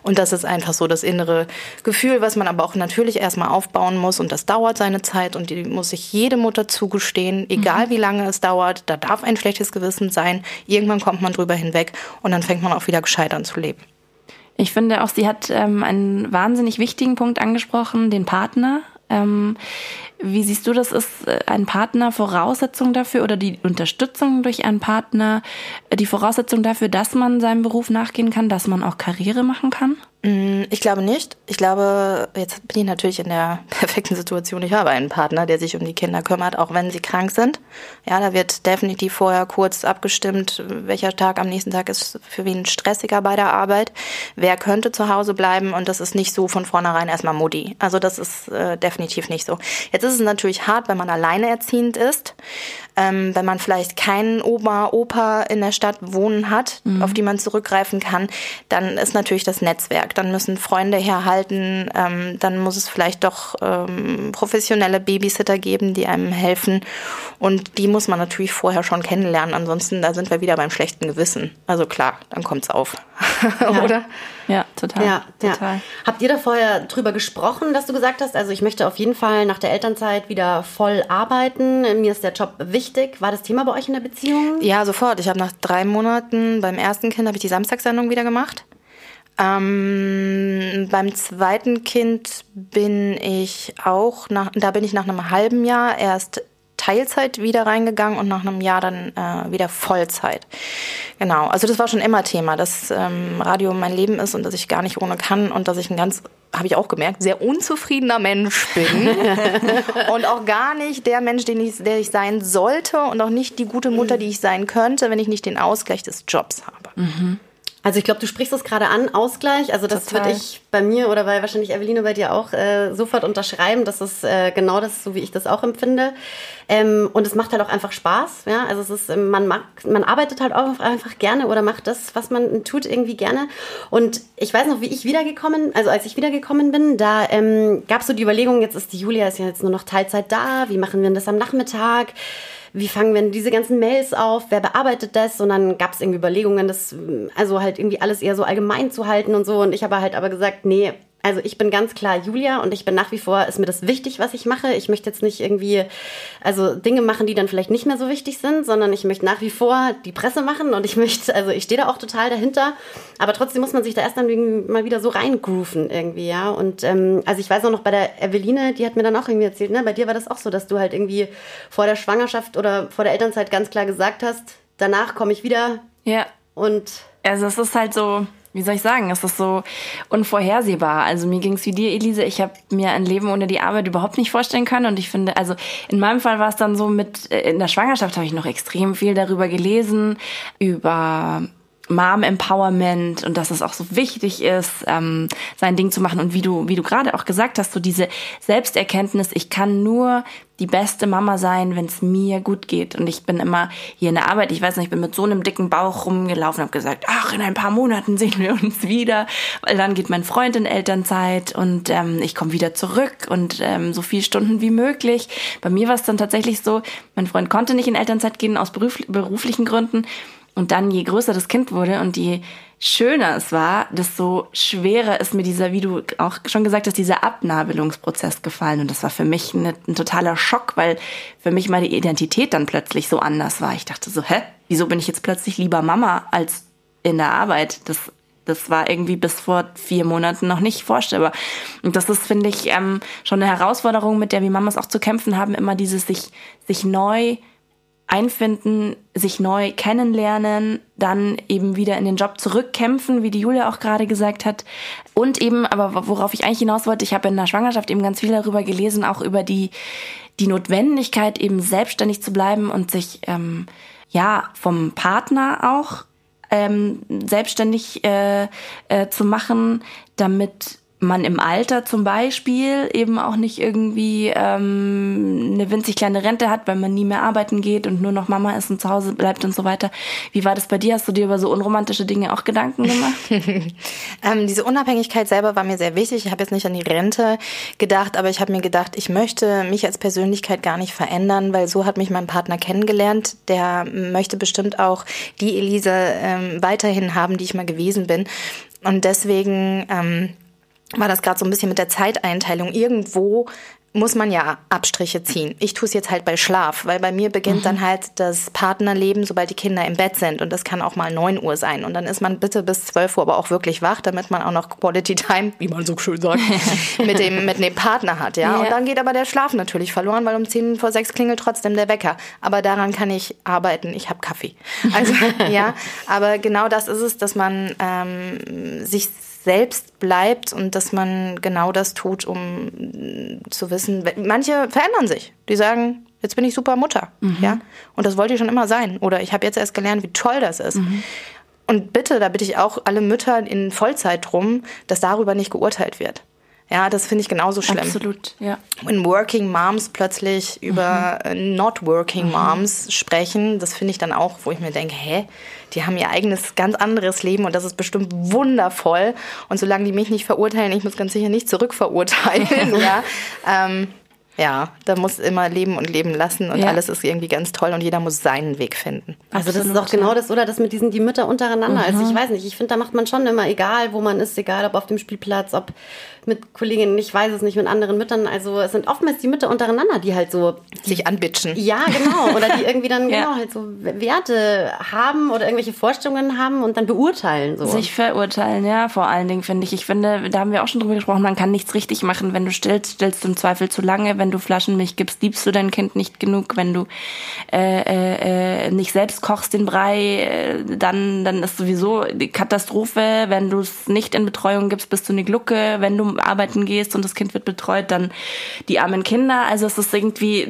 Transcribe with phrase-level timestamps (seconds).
[0.02, 1.48] Und das ist einfach so das innere
[1.84, 4.20] Gefühl, was man aber auch natürlich erstmal aufbauen muss.
[4.20, 7.90] Und das dauert seine Zeit und die muss sich jede Mutter zugestehen, egal mhm.
[7.92, 8.84] wie lange es dauert.
[8.88, 10.44] Da darf ein schlechtes Gewissen sein.
[10.68, 13.82] Irgendwann kommt man drüber hinweg und dann fängt man auch wieder gescheit an zu leben.
[14.56, 18.82] Ich finde auch, sie hat ähm, einen wahnsinnig wichtigen Punkt angesprochen, den Partner.
[19.14, 19.58] Ähm,
[20.20, 20.92] wie siehst du das?
[20.92, 25.42] Ist äh, ein Partner Voraussetzung dafür oder die Unterstützung durch einen Partner
[25.90, 29.70] äh, die Voraussetzung dafür, dass man seinem Beruf nachgehen kann, dass man auch Karriere machen
[29.70, 29.98] kann?
[30.26, 31.36] Mm, ich glaube nicht.
[31.48, 34.64] Ich glaube, jetzt bin ich natürlich in der perfekten Situation.
[34.64, 37.60] Ich habe einen Partner, der sich um die Kinder kümmert, auch wenn sie krank sind.
[38.10, 42.66] Ja, da wird definitiv vorher kurz abgestimmt, welcher Tag am nächsten Tag ist für wen
[42.66, 43.92] stressiger bei der Arbeit.
[44.38, 47.76] Wer könnte zu Hause bleiben und das ist nicht so von vornherein erstmal Mutti.
[47.80, 49.58] Also das ist äh, definitiv nicht so.
[49.92, 52.34] Jetzt ist es natürlich hart, wenn man alleine erziehend ist.
[52.96, 57.02] Ähm, wenn man vielleicht keinen Oma, Opa in der Stadt wohnen hat, mhm.
[57.02, 58.28] auf die man zurückgreifen kann,
[58.70, 60.14] dann ist natürlich das Netzwerk.
[60.16, 66.08] Dann müssen Freunde herhalten, ähm, dann muss es vielleicht doch ähm, professionelle Babysitter geben, die
[66.08, 66.82] einem helfen.
[67.40, 69.56] Und die muss man natürlich vorher schon kennenlernen.
[69.56, 71.52] Ansonsten, da sind wir wieder beim schlechten Gewissen.
[71.68, 72.96] Also klar, dann kommt's auf.
[73.60, 73.84] Ja.
[73.84, 74.06] Oder?
[74.48, 75.06] Ja, total.
[75.06, 75.76] Ja, total.
[75.76, 75.82] Ja.
[76.06, 79.16] Habt ihr da vorher drüber gesprochen, dass du gesagt hast, also ich möchte auf jeden
[79.16, 81.82] Fall nach der Elternzeit wieder voll arbeiten.
[82.02, 83.22] Mir ist der Job wichtig.
[83.22, 84.62] War das Thema bei euch in der Beziehung?
[84.62, 85.20] Ja, sofort.
[85.20, 88.66] Ich habe nach drei Monaten beim ersten Kind habe ich die Samstagssendung wieder gemacht.
[89.40, 95.98] Ähm, beim zweiten Kind bin ich auch nach, da bin ich nach einem halben Jahr
[95.98, 96.44] erst
[96.84, 100.46] Teilzeit wieder reingegangen und nach einem Jahr dann äh, wieder Vollzeit.
[101.18, 104.54] Genau, also das war schon immer Thema, dass ähm, Radio mein Leben ist und dass
[104.54, 106.24] ich gar nicht ohne kann und dass ich ein ganz,
[106.54, 109.08] habe ich auch gemerkt, sehr unzufriedener Mensch bin
[110.14, 113.60] und auch gar nicht der Mensch, den ich, der ich sein sollte und auch nicht
[113.60, 116.90] die gute Mutter, die ich sein könnte, wenn ich nicht den Ausgleich des Jobs habe.
[116.96, 117.40] Mhm.
[117.86, 119.74] Also ich glaube, du sprichst es gerade an, Ausgleich.
[119.74, 123.26] Also das würde ich bei mir oder bei wahrscheinlich Eveline bei dir auch äh, sofort
[123.26, 123.84] unterschreiben.
[123.84, 126.14] Das ist äh, genau das, so wie ich das auch empfinde.
[126.70, 128.46] Ähm, und es macht halt auch einfach Spaß.
[128.46, 128.66] Ja?
[128.68, 132.16] Also es ist, ähm, man mag, man arbeitet halt auch einfach gerne oder macht das,
[132.16, 133.50] was man tut, irgendwie gerne.
[133.90, 138.00] Und ich weiß noch, wie ich wiedergekommen, also als ich wiedergekommen bin, da ähm, gab
[138.00, 140.68] es so die Überlegung, jetzt ist die Julia ist ja jetzt nur noch Teilzeit da,
[140.70, 142.14] wie machen wir das am Nachmittag?
[142.74, 145.40] Wie fangen wir diese ganzen Mails auf, wer bearbeitet das?
[145.40, 146.96] Und dann gab es irgendwie Überlegungen, das
[147.36, 149.62] also halt irgendwie alles eher so allgemein zu halten und so.
[149.62, 152.84] Und ich habe halt aber gesagt, nee, also ich bin ganz klar Julia und ich
[152.84, 154.74] bin nach wie vor, ist mir das wichtig, was ich mache.
[154.74, 155.86] Ich möchte jetzt nicht irgendwie,
[156.44, 159.40] also Dinge machen, die dann vielleicht nicht mehr so wichtig sind, sondern ich möchte nach
[159.40, 162.74] wie vor die Presse machen und ich möchte, also ich stehe da auch total dahinter.
[163.20, 166.50] Aber trotzdem muss man sich da erst dann mal wieder so reingrooven irgendwie, ja.
[166.50, 169.30] Und ähm, also ich weiß auch noch bei der Eveline, die hat mir dann auch
[169.30, 171.30] irgendwie erzählt, ne, bei dir war das auch so, dass du halt irgendwie
[171.70, 174.44] vor der Schwangerschaft oder vor der Elternzeit ganz klar gesagt hast,
[174.76, 175.80] danach komme ich wieder.
[176.04, 176.26] Ja.
[176.54, 176.92] Und
[177.24, 179.64] also es ist halt so, wie soll ich sagen, es ist so
[180.10, 181.04] unvorhersehbar.
[181.04, 182.24] Also mir ging es wie dir, Elise.
[182.24, 184.86] Ich habe mir ein Leben ohne die Arbeit überhaupt nicht vorstellen können.
[184.86, 185.56] Und ich finde, also
[185.90, 188.46] in meinem Fall war es dann so mit, äh, in der Schwangerschaft habe ich noch
[188.46, 190.18] extrem viel darüber gelesen,
[190.60, 191.44] über
[191.90, 196.34] Mom Empowerment und dass es auch so wichtig ist, ähm, sein Ding zu machen und
[196.34, 198.08] wie du, wie du gerade auch gesagt hast, so diese
[198.40, 200.24] Selbsterkenntnis, ich kann nur
[200.60, 202.96] die beste Mama sein, wenn es mir gut geht.
[202.96, 205.24] Und ich bin immer hier in der Arbeit, ich weiß nicht, ich bin mit so
[205.24, 208.84] einem dicken Bauch rumgelaufen und habe gesagt, ach, in ein paar Monaten sehen wir uns
[208.84, 209.28] wieder,
[209.62, 213.94] weil dann geht mein Freund in Elternzeit und ähm, ich komme wieder zurück und ähm,
[213.94, 215.28] so viele Stunden wie möglich.
[215.60, 216.82] Bei mir war es dann tatsächlich so,
[217.16, 220.06] mein Freund konnte nicht in Elternzeit gehen aus beruflichen Gründen.
[220.56, 222.42] Und dann, je größer das Kind wurde und je
[222.80, 227.24] schöner es war, desto schwerer ist mir dieser, wie du auch schon gesagt hast, dieser
[227.24, 228.82] Abnabelungsprozess gefallen.
[228.82, 230.98] Und das war für mich eine, ein totaler Schock, weil
[231.40, 233.74] für mich meine Identität dann plötzlich so anders war.
[233.74, 236.66] Ich dachte so, hä, wieso bin ich jetzt plötzlich lieber Mama als
[237.02, 237.88] in der Arbeit?
[237.88, 238.12] Das,
[238.46, 241.32] das war irgendwie bis vor vier Monaten noch nicht vorstellbar.
[241.82, 245.00] Und das ist, finde ich, ähm, schon eine Herausforderung, mit der wir Mamas auch zu
[245.00, 246.30] kämpfen haben, immer dieses sich,
[246.68, 247.38] sich neu
[248.08, 253.80] einfinden, sich neu kennenlernen, dann eben wieder in den Job zurückkämpfen, wie die Julia auch
[253.80, 254.66] gerade gesagt hat.
[255.14, 258.20] Und eben, aber worauf ich eigentlich hinaus wollte, ich habe in der Schwangerschaft eben ganz
[258.20, 259.72] viel darüber gelesen, auch über die,
[260.40, 263.66] die Notwendigkeit, eben selbstständig zu bleiben und sich ähm,
[264.10, 266.06] ja vom Partner auch
[266.52, 268.48] ähm, selbstständig äh,
[268.90, 269.84] äh, zu machen,
[270.18, 276.50] damit man im Alter zum Beispiel eben auch nicht irgendwie ähm, eine winzig kleine Rente
[276.50, 279.14] hat, weil man nie mehr arbeiten geht und nur noch Mama ist und zu Hause
[279.14, 279.92] bleibt und so weiter.
[280.32, 280.96] Wie war das bei dir?
[280.96, 283.14] Hast du dir über so unromantische Dinge auch Gedanken gemacht?
[283.30, 286.26] ähm, diese Unabhängigkeit selber war mir sehr wichtig.
[286.26, 287.38] Ich habe jetzt nicht an die Rente
[287.78, 291.68] gedacht, aber ich habe mir gedacht, ich möchte mich als Persönlichkeit gar nicht verändern, weil
[291.68, 293.36] so hat mich mein Partner kennengelernt.
[293.48, 295.06] Der möchte bestimmt auch
[295.42, 298.26] die Elise ähm, weiterhin haben, die ich mal gewesen bin.
[298.84, 300.30] Und deswegen ähm,
[300.98, 302.72] war das gerade so ein bisschen mit der Zeiteinteilung.
[302.72, 303.48] Irgendwo
[303.94, 305.56] muss man ja Abstriche ziehen.
[305.60, 307.64] Ich tue es jetzt halt bei Schlaf, weil bei mir beginnt mhm.
[307.64, 310.42] dann halt das Partnerleben, sobald die Kinder im Bett sind.
[310.42, 311.86] Und das kann auch mal 9 Uhr sein.
[311.86, 314.52] Und dann ist man bitte bis 12 Uhr aber auch wirklich wach, damit man auch
[314.52, 316.42] noch Quality Time, wie man so schön sagt,
[317.06, 318.36] mit, dem, mit dem Partner hat.
[318.36, 318.54] Ja?
[318.54, 318.60] ja?
[318.62, 321.76] Und dann geht aber der Schlaf natürlich verloren, weil um 10 vor 6 klingelt trotzdem
[321.76, 322.18] der Wecker.
[322.42, 323.94] Aber daran kann ich arbeiten.
[323.94, 324.56] Ich habe Kaffee.
[324.94, 325.14] Also
[325.52, 325.76] ja,
[326.08, 329.10] aber genau das ist es, dass man ähm, sich
[329.44, 335.34] selbst bleibt und dass man genau das tut, um zu wissen, manche verändern sich.
[335.50, 337.38] Die sagen, jetzt bin ich super Mutter, mhm.
[337.42, 337.60] ja,
[337.96, 338.98] und das wollte ich schon immer sein.
[339.00, 340.76] Oder ich habe jetzt erst gelernt, wie toll das ist.
[340.76, 341.04] Mhm.
[341.68, 346.00] Und bitte, da bitte ich auch alle Mütter in Vollzeit drum, dass darüber nicht geurteilt
[346.00, 346.24] wird.
[346.70, 347.80] Ja, das finde ich genauso schlimm.
[347.80, 348.58] Absolut, ja.
[348.82, 350.70] Wenn Working Moms plötzlich mhm.
[350.70, 352.32] über äh, Not Working mhm.
[352.32, 355.28] Moms sprechen, das finde ich dann auch, wo ich mir denke, hä,
[355.74, 359.14] die haben ihr eigenes, ganz anderes Leben und das ist bestimmt wundervoll.
[359.50, 363.04] Und solange die mich nicht verurteilen, ich muss ganz sicher nicht zurückverurteilen, ja.
[363.48, 363.88] Ähm,
[364.38, 366.68] ja, da muss immer leben und leben lassen und ja.
[366.68, 369.16] alles ist irgendwie ganz toll und jeder muss seinen Weg finden.
[369.32, 371.82] Also Absolut, das ist auch genau das, oder das mit diesen die Mütter untereinander.
[371.82, 372.00] Mhm.
[372.00, 374.38] Also ich weiß nicht, ich finde, da macht man schon immer, egal wo man ist,
[374.38, 375.72] egal ob auf dem Spielplatz, ob
[376.26, 378.28] mit Kolleginnen, ich weiß es nicht, mit anderen Müttern.
[378.28, 381.56] Also es sind oftmals die Mütter untereinander, die halt so sich anbitschen.
[381.56, 382.36] Ja, genau.
[382.36, 383.22] Oder die irgendwie dann ja.
[383.22, 387.58] genau halt so Werte haben oder irgendwelche Vorstellungen haben und dann beurteilen.
[387.58, 387.66] So.
[387.66, 389.74] Sich verurteilen, ja, vor allen Dingen finde ich.
[389.74, 392.34] Ich finde, da haben wir auch schon drüber gesprochen, man kann nichts richtig machen.
[392.34, 394.18] Wenn du stillst, stillst du im Zweifel zu lange.
[394.18, 396.56] Wenn du Flaschenmilch gibst, liebst du dein Kind nicht genug.
[396.56, 396.88] Wenn du
[397.52, 403.26] äh, äh, äh nicht selbst kochst den Brei, äh, dann, dann ist sowieso die Katastrophe.
[403.28, 405.78] Wenn du es nicht in Betreuung gibst, bist du eine Glucke.
[405.80, 408.12] Wenn du arbeiten gehst und das Kind wird betreut, dann
[408.68, 409.46] die armen Kinder.
[409.50, 410.48] Also es ist irgendwie,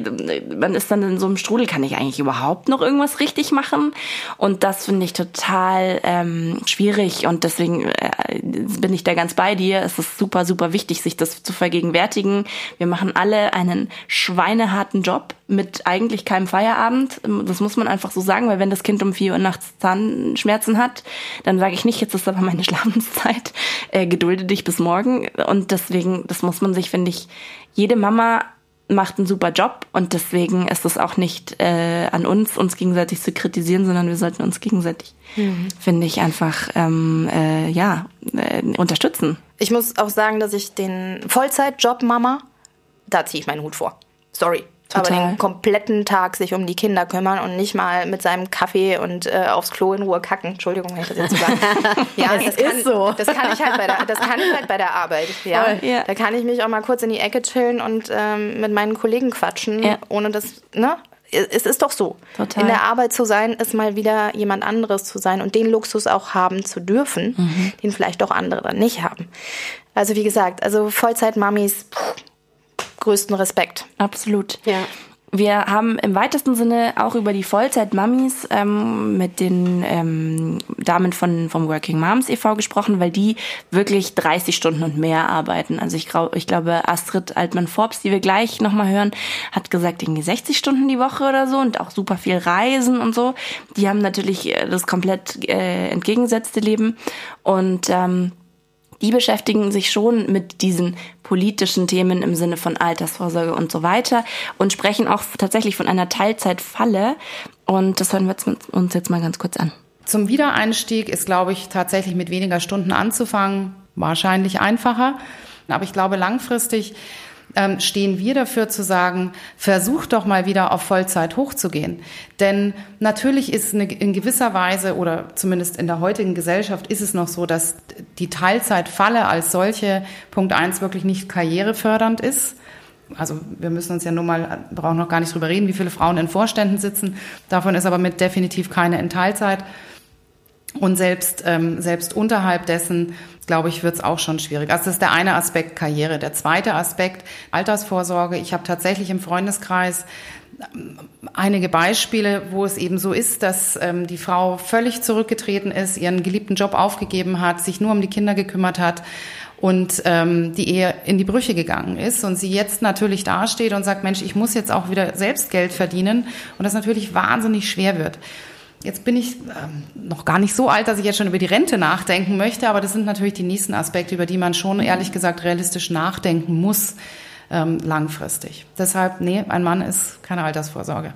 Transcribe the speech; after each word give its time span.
man 0.58 0.74
ist 0.74 0.90
dann 0.90 1.02
in 1.02 1.18
so 1.18 1.26
einem 1.26 1.36
Strudel, 1.36 1.66
kann 1.66 1.82
ich 1.82 1.96
eigentlich 1.96 2.18
überhaupt 2.18 2.68
noch 2.68 2.82
irgendwas 2.82 3.20
richtig 3.20 3.52
machen? 3.52 3.92
Und 4.36 4.62
das 4.64 4.84
finde 4.84 5.04
ich 5.04 5.12
total 5.12 6.00
ähm, 6.02 6.60
schwierig 6.66 7.26
und 7.26 7.44
deswegen 7.44 7.84
äh, 7.84 8.40
bin 8.42 8.92
ich 8.92 9.04
da 9.04 9.14
ganz 9.14 9.34
bei 9.34 9.54
dir. 9.54 9.82
Es 9.82 9.98
ist 9.98 10.18
super, 10.18 10.44
super 10.44 10.72
wichtig, 10.72 11.02
sich 11.02 11.16
das 11.16 11.42
zu 11.42 11.52
vergegenwärtigen. 11.52 12.44
Wir 12.78 12.86
machen 12.86 13.14
alle 13.14 13.52
einen 13.68 13.90
schweineharten 14.08 15.02
Job 15.02 15.34
mit 15.46 15.86
eigentlich 15.86 16.24
keinem 16.24 16.46
Feierabend. 16.46 17.20
Das 17.44 17.60
muss 17.60 17.76
man 17.76 17.88
einfach 17.88 18.10
so 18.10 18.20
sagen, 18.20 18.48
weil 18.48 18.58
wenn 18.58 18.70
das 18.70 18.82
Kind 18.82 19.02
um 19.02 19.12
vier 19.12 19.32
Uhr 19.32 19.38
nachts 19.38 19.78
Zahnschmerzen 19.78 20.78
hat, 20.78 21.04
dann 21.44 21.58
sage 21.58 21.74
ich 21.74 21.84
nicht, 21.84 22.00
jetzt 22.00 22.14
ist 22.14 22.28
aber 22.28 22.40
meine 22.40 22.64
Schlafenszeit, 22.64 23.52
äh, 23.90 24.06
gedulde 24.06 24.44
dich 24.44 24.64
bis 24.64 24.78
morgen. 24.78 25.28
Und 25.46 25.70
deswegen, 25.70 26.24
das 26.26 26.42
muss 26.42 26.60
man 26.60 26.74
sich, 26.74 26.90
finde 26.90 27.10
ich, 27.10 27.28
jede 27.74 27.96
Mama 27.96 28.44
macht 28.88 29.18
einen 29.18 29.26
super 29.26 29.50
Job 29.50 29.86
und 29.92 30.12
deswegen 30.12 30.68
ist 30.68 30.84
es 30.84 30.98
auch 30.98 31.16
nicht 31.16 31.60
äh, 31.60 32.08
an 32.12 32.26
uns, 32.26 32.58
uns 32.58 32.76
gegenseitig 32.76 33.22
zu 33.22 33.32
kritisieren, 33.32 33.86
sondern 33.86 34.08
wir 34.08 34.16
sollten 34.16 34.42
uns 34.42 34.60
gegenseitig, 34.60 35.14
mhm. 35.36 35.68
finde 35.80 36.06
ich, 36.06 36.20
einfach 36.20 36.68
ähm, 36.74 37.28
äh, 37.32 37.68
ja 37.70 38.06
äh, 38.34 38.62
unterstützen. 38.76 39.38
Ich 39.58 39.70
muss 39.70 39.96
auch 39.96 40.10
sagen, 40.10 40.38
dass 40.38 40.52
ich 40.52 40.74
den 40.74 41.20
Vollzeitjob 41.28 42.02
Mama, 42.02 42.40
da 43.06 43.26
ziehe 43.26 43.40
ich 43.40 43.46
meinen 43.46 43.62
Hut 43.62 43.76
vor. 43.76 43.98
Sorry, 44.32 44.64
Total. 44.88 45.18
aber 45.18 45.28
den 45.28 45.38
kompletten 45.38 46.04
Tag 46.04 46.36
sich 46.36 46.54
um 46.54 46.66
die 46.66 46.76
Kinder 46.76 47.06
kümmern 47.06 47.38
und 47.38 47.56
nicht 47.56 47.74
mal 47.74 48.06
mit 48.06 48.22
seinem 48.22 48.50
Kaffee 48.50 48.98
und 48.98 49.26
äh, 49.26 49.46
aufs 49.48 49.70
Klo 49.70 49.92
in 49.94 50.02
Ruhe 50.02 50.20
kacken. 50.20 50.52
Entschuldigung, 50.52 50.92
wenn 50.94 51.02
ich 51.02 51.08
das 51.08 51.16
jetzt 51.16 51.30
so 51.30 51.36
sage. 51.36 51.58
ja, 52.16 52.36
das, 52.36 52.44
das 52.44 52.56
kann, 52.56 52.76
ist 52.76 52.84
so. 52.84 53.12
Das 53.16 53.26
kann 53.26 53.52
ich 53.52 53.60
halt 53.60 53.76
bei 53.76 53.86
der, 53.86 54.04
das 54.06 54.18
kann 54.18 54.38
ich 54.38 54.52
halt 54.52 54.68
bei 54.68 54.76
der 54.76 54.94
Arbeit. 54.94 55.28
Ja? 55.44 55.72
ja. 55.82 56.04
Da 56.04 56.14
kann 56.14 56.34
ich 56.34 56.44
mich 56.44 56.62
auch 56.62 56.68
mal 56.68 56.80
kurz 56.80 57.02
in 57.02 57.10
die 57.10 57.18
Ecke 57.18 57.42
chillen 57.42 57.80
und 57.80 58.10
ähm, 58.10 58.60
mit 58.60 58.72
meinen 58.72 58.94
Kollegen 58.94 59.30
quatschen, 59.30 59.82
ja. 59.82 59.98
ohne 60.08 60.30
das, 60.30 60.62
ne? 60.74 60.96
Es 61.30 61.66
ist 61.66 61.82
doch 61.82 61.90
so. 61.90 62.16
Total. 62.36 62.62
In 62.62 62.68
der 62.68 62.82
Arbeit 62.82 63.12
zu 63.12 63.24
sein, 63.24 63.54
ist 63.54 63.74
mal 63.74 63.96
wieder 63.96 64.34
jemand 64.34 64.64
anderes 64.64 65.04
zu 65.04 65.18
sein 65.18 65.42
und 65.42 65.54
den 65.54 65.68
Luxus 65.68 66.06
auch 66.06 66.34
haben 66.34 66.64
zu 66.64 66.80
dürfen, 66.80 67.34
mhm. 67.36 67.72
den 67.82 67.92
vielleicht 67.92 68.22
auch 68.22 68.30
andere 68.30 68.62
dann 68.62 68.78
nicht 68.78 69.02
haben. 69.02 69.28
Also 69.94 70.14
wie 70.14 70.24
gesagt, 70.24 70.62
also 70.62 70.90
Vollzeit-Mamis, 70.90 71.86
größten 73.04 73.36
Respekt. 73.36 73.86
Absolut. 73.98 74.58
Ja. 74.64 74.78
Wir 75.36 75.64
haben 75.66 75.98
im 75.98 76.14
weitesten 76.14 76.54
Sinne 76.54 76.92
auch 76.96 77.16
über 77.16 77.32
die 77.32 77.42
Vollzeit-Mummies 77.42 78.46
ähm, 78.50 79.18
mit 79.18 79.40
den 79.40 79.84
ähm, 79.84 80.58
Damen 80.78 81.12
von, 81.12 81.50
vom 81.50 81.66
Working 81.66 81.98
Moms 81.98 82.28
e.V. 82.28 82.54
gesprochen, 82.54 83.00
weil 83.00 83.10
die 83.10 83.34
wirklich 83.72 84.14
30 84.14 84.54
Stunden 84.54 84.84
und 84.84 84.96
mehr 84.96 85.28
arbeiten. 85.28 85.80
Also 85.80 85.96
ich, 85.96 86.06
ich 86.34 86.46
glaube, 86.46 86.86
Astrid 86.86 87.36
Altmann-Forbes, 87.36 88.02
die 88.02 88.12
wir 88.12 88.20
gleich 88.20 88.60
nochmal 88.60 88.88
hören, 88.88 89.10
hat 89.50 89.72
gesagt, 89.72 90.04
irgendwie 90.04 90.22
60 90.22 90.56
Stunden 90.56 90.86
die 90.86 91.00
Woche 91.00 91.24
oder 91.24 91.48
so 91.48 91.58
und 91.58 91.80
auch 91.80 91.90
super 91.90 92.16
viel 92.16 92.38
Reisen 92.38 93.00
und 93.00 93.12
so. 93.12 93.34
Die 93.76 93.88
haben 93.88 93.98
natürlich 93.98 94.54
äh, 94.54 94.68
das 94.68 94.86
komplett 94.86 95.48
äh, 95.48 95.88
entgegengesetzte 95.88 96.60
Leben 96.60 96.96
und 97.42 97.90
ähm, 97.90 98.30
die 99.02 99.10
beschäftigen 99.10 99.72
sich 99.72 99.90
schon 99.90 100.30
mit 100.30 100.62
diesen 100.62 100.96
politischen 101.22 101.86
Themen 101.86 102.22
im 102.22 102.34
Sinne 102.34 102.56
von 102.56 102.76
Altersvorsorge 102.76 103.54
und 103.54 103.72
so 103.72 103.82
weiter 103.82 104.24
und 104.58 104.72
sprechen 104.72 105.08
auch 105.08 105.22
tatsächlich 105.38 105.76
von 105.76 105.88
einer 105.88 106.08
Teilzeitfalle. 106.08 107.16
Und 107.66 108.00
das 108.00 108.12
hören 108.12 108.26
wir 108.26 108.36
uns 108.72 108.94
jetzt 108.94 109.10
mal 109.10 109.20
ganz 109.20 109.38
kurz 109.38 109.56
an. 109.56 109.72
Zum 110.04 110.28
Wiedereinstieg 110.28 111.08
ist, 111.08 111.26
glaube 111.26 111.52
ich, 111.52 111.68
tatsächlich 111.68 112.14
mit 112.14 112.30
weniger 112.30 112.60
Stunden 112.60 112.92
anzufangen, 112.92 113.74
wahrscheinlich 113.94 114.60
einfacher. 114.60 115.18
Aber 115.68 115.84
ich 115.84 115.92
glaube, 115.92 116.16
langfristig 116.16 116.94
ähm, 117.56 117.80
stehen 117.80 118.18
wir 118.18 118.34
dafür 118.34 118.68
zu 118.68 118.82
sagen, 118.82 119.32
versuch 119.56 120.06
doch 120.06 120.26
mal 120.26 120.46
wieder 120.46 120.72
auf 120.72 120.82
Vollzeit 120.82 121.36
hochzugehen. 121.36 122.00
Denn 122.40 122.74
natürlich 123.00 123.52
ist 123.52 123.74
eine, 123.74 123.84
in 123.84 124.12
gewisser 124.12 124.54
Weise 124.54 124.96
oder 124.96 125.28
zumindest 125.34 125.76
in 125.76 125.86
der 125.86 126.00
heutigen 126.00 126.34
Gesellschaft 126.34 126.88
ist 126.88 127.00
es 127.00 127.14
noch 127.14 127.28
so, 127.28 127.46
dass 127.46 127.76
die 128.18 128.28
Teilzeitfalle 128.28 129.26
als 129.26 129.52
solche 129.52 130.04
Punkt 130.30 130.52
eins 130.52 130.80
wirklich 130.80 131.04
nicht 131.04 131.28
karrierefördernd 131.28 132.20
ist. 132.20 132.56
Also 133.16 133.38
wir 133.58 133.70
müssen 133.70 133.92
uns 133.92 134.04
ja 134.04 134.10
nur 134.10 134.24
mal, 134.24 134.64
brauchen 134.72 134.96
noch 134.96 135.08
gar 135.08 135.20
nicht 135.20 135.32
drüber 135.34 135.48
reden, 135.48 135.68
wie 135.68 135.72
viele 135.72 135.90
Frauen 135.90 136.16
in 136.16 136.28
Vorständen 136.28 136.78
sitzen. 136.78 137.16
Davon 137.48 137.74
ist 137.74 137.86
aber 137.86 137.98
mit 137.98 138.20
definitiv 138.20 138.70
keine 138.70 138.98
in 138.98 139.10
Teilzeit. 139.10 139.64
Und 140.80 140.96
selbst, 140.96 141.44
ähm, 141.46 141.80
selbst 141.80 142.16
unterhalb 142.16 142.66
dessen, 142.66 143.14
glaube 143.46 143.68
ich, 143.68 143.82
wird 143.82 143.94
es 143.94 144.04
auch 144.04 144.18
schon 144.18 144.38
schwierig. 144.38 144.70
Also 144.70 144.84
das 144.84 144.94
ist 144.94 145.02
der 145.02 145.12
eine 145.12 145.34
Aspekt 145.34 145.76
Karriere. 145.76 146.18
Der 146.18 146.32
zweite 146.32 146.74
Aspekt 146.74 147.26
Altersvorsorge. 147.50 148.36
Ich 148.36 148.52
habe 148.52 148.64
tatsächlich 148.64 149.10
im 149.10 149.20
Freundeskreis 149.20 150.04
einige 151.32 151.68
Beispiele, 151.68 152.42
wo 152.50 152.64
es 152.64 152.76
eben 152.76 152.98
so 152.98 153.12
ist, 153.12 153.42
dass 153.42 153.78
ähm, 153.80 154.06
die 154.06 154.18
Frau 154.18 154.56
völlig 154.56 155.02
zurückgetreten 155.02 155.70
ist, 155.70 155.96
ihren 155.96 156.22
geliebten 156.22 156.54
Job 156.54 156.74
aufgegeben 156.74 157.40
hat, 157.40 157.60
sich 157.60 157.80
nur 157.80 157.90
um 157.90 158.00
die 158.00 158.08
Kinder 158.08 158.34
gekümmert 158.34 158.78
hat 158.78 159.02
und 159.60 160.02
ähm, 160.04 160.54
die 160.54 160.68
Ehe 160.68 160.94
in 161.06 161.18
die 161.18 161.24
Brüche 161.24 161.54
gegangen 161.54 161.96
ist 161.96 162.24
und 162.24 162.36
sie 162.36 162.50
jetzt 162.50 162.82
natürlich 162.82 163.24
dasteht 163.24 163.72
und 163.72 163.84
sagt, 163.84 164.04
Mensch, 164.04 164.22
ich 164.22 164.34
muss 164.34 164.54
jetzt 164.54 164.70
auch 164.70 164.90
wieder 164.90 165.16
selbst 165.16 165.50
Geld 165.50 165.72
verdienen 165.72 166.26
und 166.58 166.64
das 166.64 166.74
natürlich 166.74 167.14
wahnsinnig 167.14 167.70
schwer 167.70 167.98
wird. 167.98 168.18
Jetzt 168.84 169.02
bin 169.02 169.16
ich 169.16 169.36
ähm, 169.36 169.82
noch 169.94 170.26
gar 170.26 170.38
nicht 170.38 170.54
so 170.54 170.68
alt, 170.68 170.88
dass 170.88 170.98
ich 170.98 171.06
jetzt 171.06 171.16
schon 171.16 171.26
über 171.26 171.38
die 171.38 171.46
Rente 171.46 171.78
nachdenken 171.78 172.36
möchte, 172.36 172.68
aber 172.68 172.82
das 172.82 172.92
sind 172.92 173.06
natürlich 173.06 173.32
die 173.32 173.42
nächsten 173.42 173.72
Aspekte, 173.72 174.14
über 174.14 174.26
die 174.26 174.36
man 174.36 174.52
schon 174.52 174.78
ehrlich 174.78 175.10
gesagt 175.10 175.42
realistisch 175.42 175.88
nachdenken 175.88 176.60
muss 176.60 176.94
ähm, 177.50 177.78
langfristig. 177.78 178.66
Deshalb, 178.76 179.22
nee, 179.22 179.42
ein 179.48 179.62
Mann 179.62 179.80
ist 179.80 180.22
keine 180.22 180.44
Altersvorsorge. 180.44 181.14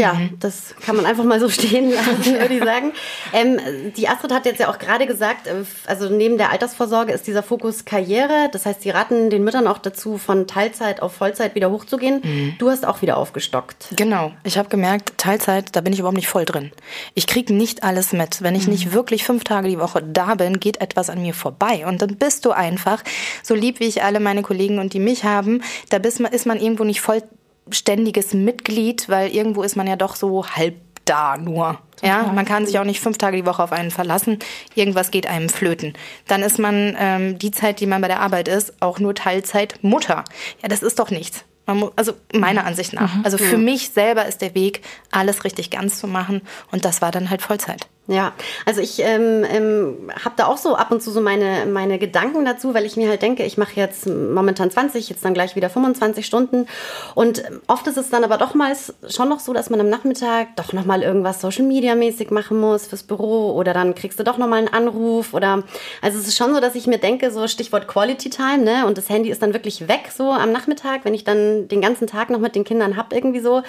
Ja, 0.00 0.14
mhm. 0.14 0.38
das 0.40 0.74
kann 0.84 0.96
man 0.96 1.04
einfach 1.04 1.24
mal 1.24 1.38
so 1.40 1.48
stehen 1.50 1.90
lassen, 1.90 2.24
würde 2.24 2.54
ich 2.54 2.64
sagen. 2.64 2.92
Ähm, 3.32 3.60
die 3.96 4.08
Astrid 4.08 4.32
hat 4.32 4.46
jetzt 4.46 4.60
ja 4.60 4.70
auch 4.70 4.78
gerade 4.78 5.06
gesagt, 5.06 5.46
äh, 5.46 5.64
also 5.86 6.08
neben 6.08 6.38
der 6.38 6.50
Altersvorsorge 6.50 7.12
ist 7.12 7.26
dieser 7.26 7.42
Fokus 7.42 7.84
Karriere. 7.84 8.48
Das 8.52 8.64
heißt, 8.64 8.82
sie 8.82 8.90
raten 8.90 9.30
den 9.30 9.44
Müttern 9.44 9.66
auch 9.66 9.78
dazu, 9.78 10.16
von 10.16 10.46
Teilzeit 10.46 11.02
auf 11.02 11.12
Vollzeit 11.12 11.54
wieder 11.54 11.70
hochzugehen. 11.70 12.20
Mhm. 12.22 12.54
Du 12.58 12.70
hast 12.70 12.86
auch 12.86 13.02
wieder 13.02 13.18
aufgestockt. 13.18 13.88
Genau. 13.96 14.32
Ich 14.44 14.56
habe 14.56 14.68
gemerkt, 14.68 15.18
Teilzeit, 15.18 15.76
da 15.76 15.82
bin 15.82 15.92
ich 15.92 15.98
überhaupt 15.98 16.16
nicht 16.16 16.28
voll 16.28 16.46
drin. 16.46 16.72
Ich 17.14 17.26
kriege 17.26 17.52
nicht 17.52 17.82
alles 17.82 18.12
mit. 18.12 18.42
Wenn 18.42 18.54
ich 18.54 18.66
mhm. 18.66 18.72
nicht 18.72 18.92
wirklich 18.92 19.24
fünf 19.24 19.44
Tage 19.44 19.68
die 19.68 19.78
Woche 19.78 20.02
da 20.02 20.34
bin, 20.36 20.60
geht 20.60 20.80
etwas 20.80 21.10
an 21.10 21.20
mir 21.20 21.34
vorbei. 21.34 21.84
Und 21.86 22.00
dann 22.00 22.16
bist 22.16 22.46
du 22.46 22.52
einfach, 22.52 23.02
so 23.42 23.54
lieb 23.54 23.80
wie 23.80 23.86
ich 23.86 24.02
alle 24.02 24.20
meine 24.20 24.42
Kollegen 24.42 24.78
und 24.78 24.94
die 24.94 25.00
mich 25.00 25.24
haben, 25.24 25.62
da 25.90 25.98
bist 25.98 26.20
ist 26.20 26.46
man 26.46 26.60
irgendwo 26.60 26.84
nicht 26.84 27.00
voll 27.00 27.22
ständiges 27.70 28.32
Mitglied, 28.34 29.08
weil 29.08 29.30
irgendwo 29.30 29.62
ist 29.62 29.76
man 29.76 29.86
ja 29.86 29.96
doch 29.96 30.16
so 30.16 30.46
halb 30.46 30.76
da 31.04 31.36
nur. 31.36 31.78
Ja, 32.02 32.30
man 32.32 32.46
kann 32.46 32.64
sich 32.64 32.78
auch 32.78 32.84
nicht 32.84 33.00
fünf 33.00 33.18
Tage 33.18 33.36
die 33.36 33.46
Woche 33.46 33.62
auf 33.62 33.72
einen 33.72 33.90
verlassen. 33.90 34.38
Irgendwas 34.74 35.10
geht 35.10 35.26
einem 35.26 35.48
flöten. 35.48 35.94
Dann 36.28 36.42
ist 36.42 36.58
man 36.58 36.96
ähm, 36.98 37.38
die 37.38 37.50
Zeit, 37.50 37.80
die 37.80 37.86
man 37.86 38.00
bei 38.00 38.08
der 38.08 38.20
Arbeit 38.20 38.48
ist, 38.48 38.80
auch 38.80 38.98
nur 38.98 39.14
Teilzeit 39.14 39.78
Mutter. 39.82 40.24
Ja, 40.62 40.68
das 40.68 40.82
ist 40.82 40.98
doch 40.98 41.10
nichts. 41.10 41.44
Muss, 41.66 41.92
also 41.96 42.14
meiner 42.32 42.64
Ansicht 42.64 42.94
nach. 42.94 43.14
Mhm. 43.14 43.24
Also 43.24 43.38
für 43.38 43.58
mich 43.58 43.90
selber 43.90 44.26
ist 44.26 44.40
der 44.40 44.54
Weg, 44.54 44.82
alles 45.10 45.44
richtig 45.44 45.70
ganz 45.70 46.00
zu 46.00 46.06
machen. 46.06 46.42
Und 46.72 46.84
das 46.84 47.02
war 47.02 47.10
dann 47.10 47.30
halt 47.30 47.42
Vollzeit. 47.42 47.86
Ja, 48.10 48.32
also 48.66 48.80
ich 48.80 48.98
ähm, 48.98 49.44
ähm, 49.48 50.10
habe 50.24 50.34
da 50.36 50.46
auch 50.46 50.56
so 50.56 50.74
ab 50.74 50.90
und 50.90 51.00
zu 51.00 51.12
so 51.12 51.20
meine, 51.20 51.64
meine 51.66 51.96
Gedanken 51.96 52.44
dazu, 52.44 52.74
weil 52.74 52.84
ich 52.84 52.96
mir 52.96 53.08
halt 53.08 53.22
denke, 53.22 53.44
ich 53.44 53.56
mache 53.56 53.74
jetzt 53.76 54.08
momentan 54.08 54.68
20, 54.68 55.08
jetzt 55.08 55.24
dann 55.24 55.32
gleich 55.32 55.54
wieder 55.54 55.70
25 55.70 56.26
Stunden. 56.26 56.66
Und 57.14 57.44
oft 57.68 57.86
ist 57.86 57.96
es 57.96 58.10
dann 58.10 58.24
aber 58.24 58.36
doch 58.36 58.52
mal 58.54 58.74
schon 59.08 59.28
noch 59.28 59.38
so, 59.38 59.52
dass 59.52 59.70
man 59.70 59.78
am 59.78 59.88
Nachmittag 59.88 60.56
doch 60.56 60.72
nochmal 60.72 61.04
irgendwas 61.04 61.40
Social 61.40 61.64
Media 61.64 61.94
mäßig 61.94 62.32
machen 62.32 62.58
muss 62.58 62.88
fürs 62.88 63.04
Büro 63.04 63.52
oder 63.52 63.74
dann 63.74 63.94
kriegst 63.94 64.18
du 64.18 64.24
doch 64.24 64.38
nochmal 64.38 64.58
einen 64.58 64.74
Anruf 64.74 65.32
oder 65.32 65.62
also 66.02 66.18
es 66.18 66.26
ist 66.26 66.36
schon 66.36 66.52
so, 66.52 66.60
dass 66.60 66.74
ich 66.74 66.88
mir 66.88 66.98
denke, 66.98 67.30
so 67.30 67.46
Stichwort 67.46 67.86
Quality 67.86 68.28
Time, 68.30 68.64
ne? 68.64 68.86
Und 68.86 68.98
das 68.98 69.08
Handy 69.08 69.30
ist 69.30 69.40
dann 69.40 69.52
wirklich 69.52 69.86
weg 69.86 70.10
so 70.12 70.32
am 70.32 70.50
Nachmittag, 70.50 71.04
wenn 71.04 71.14
ich 71.14 71.22
dann 71.22 71.68
den 71.68 71.80
ganzen 71.80 72.08
Tag 72.08 72.30
noch 72.30 72.40
mit 72.40 72.56
den 72.56 72.64
Kindern 72.64 72.96
hab 72.96 73.12
irgendwie 73.12 73.40
so, 73.40 73.62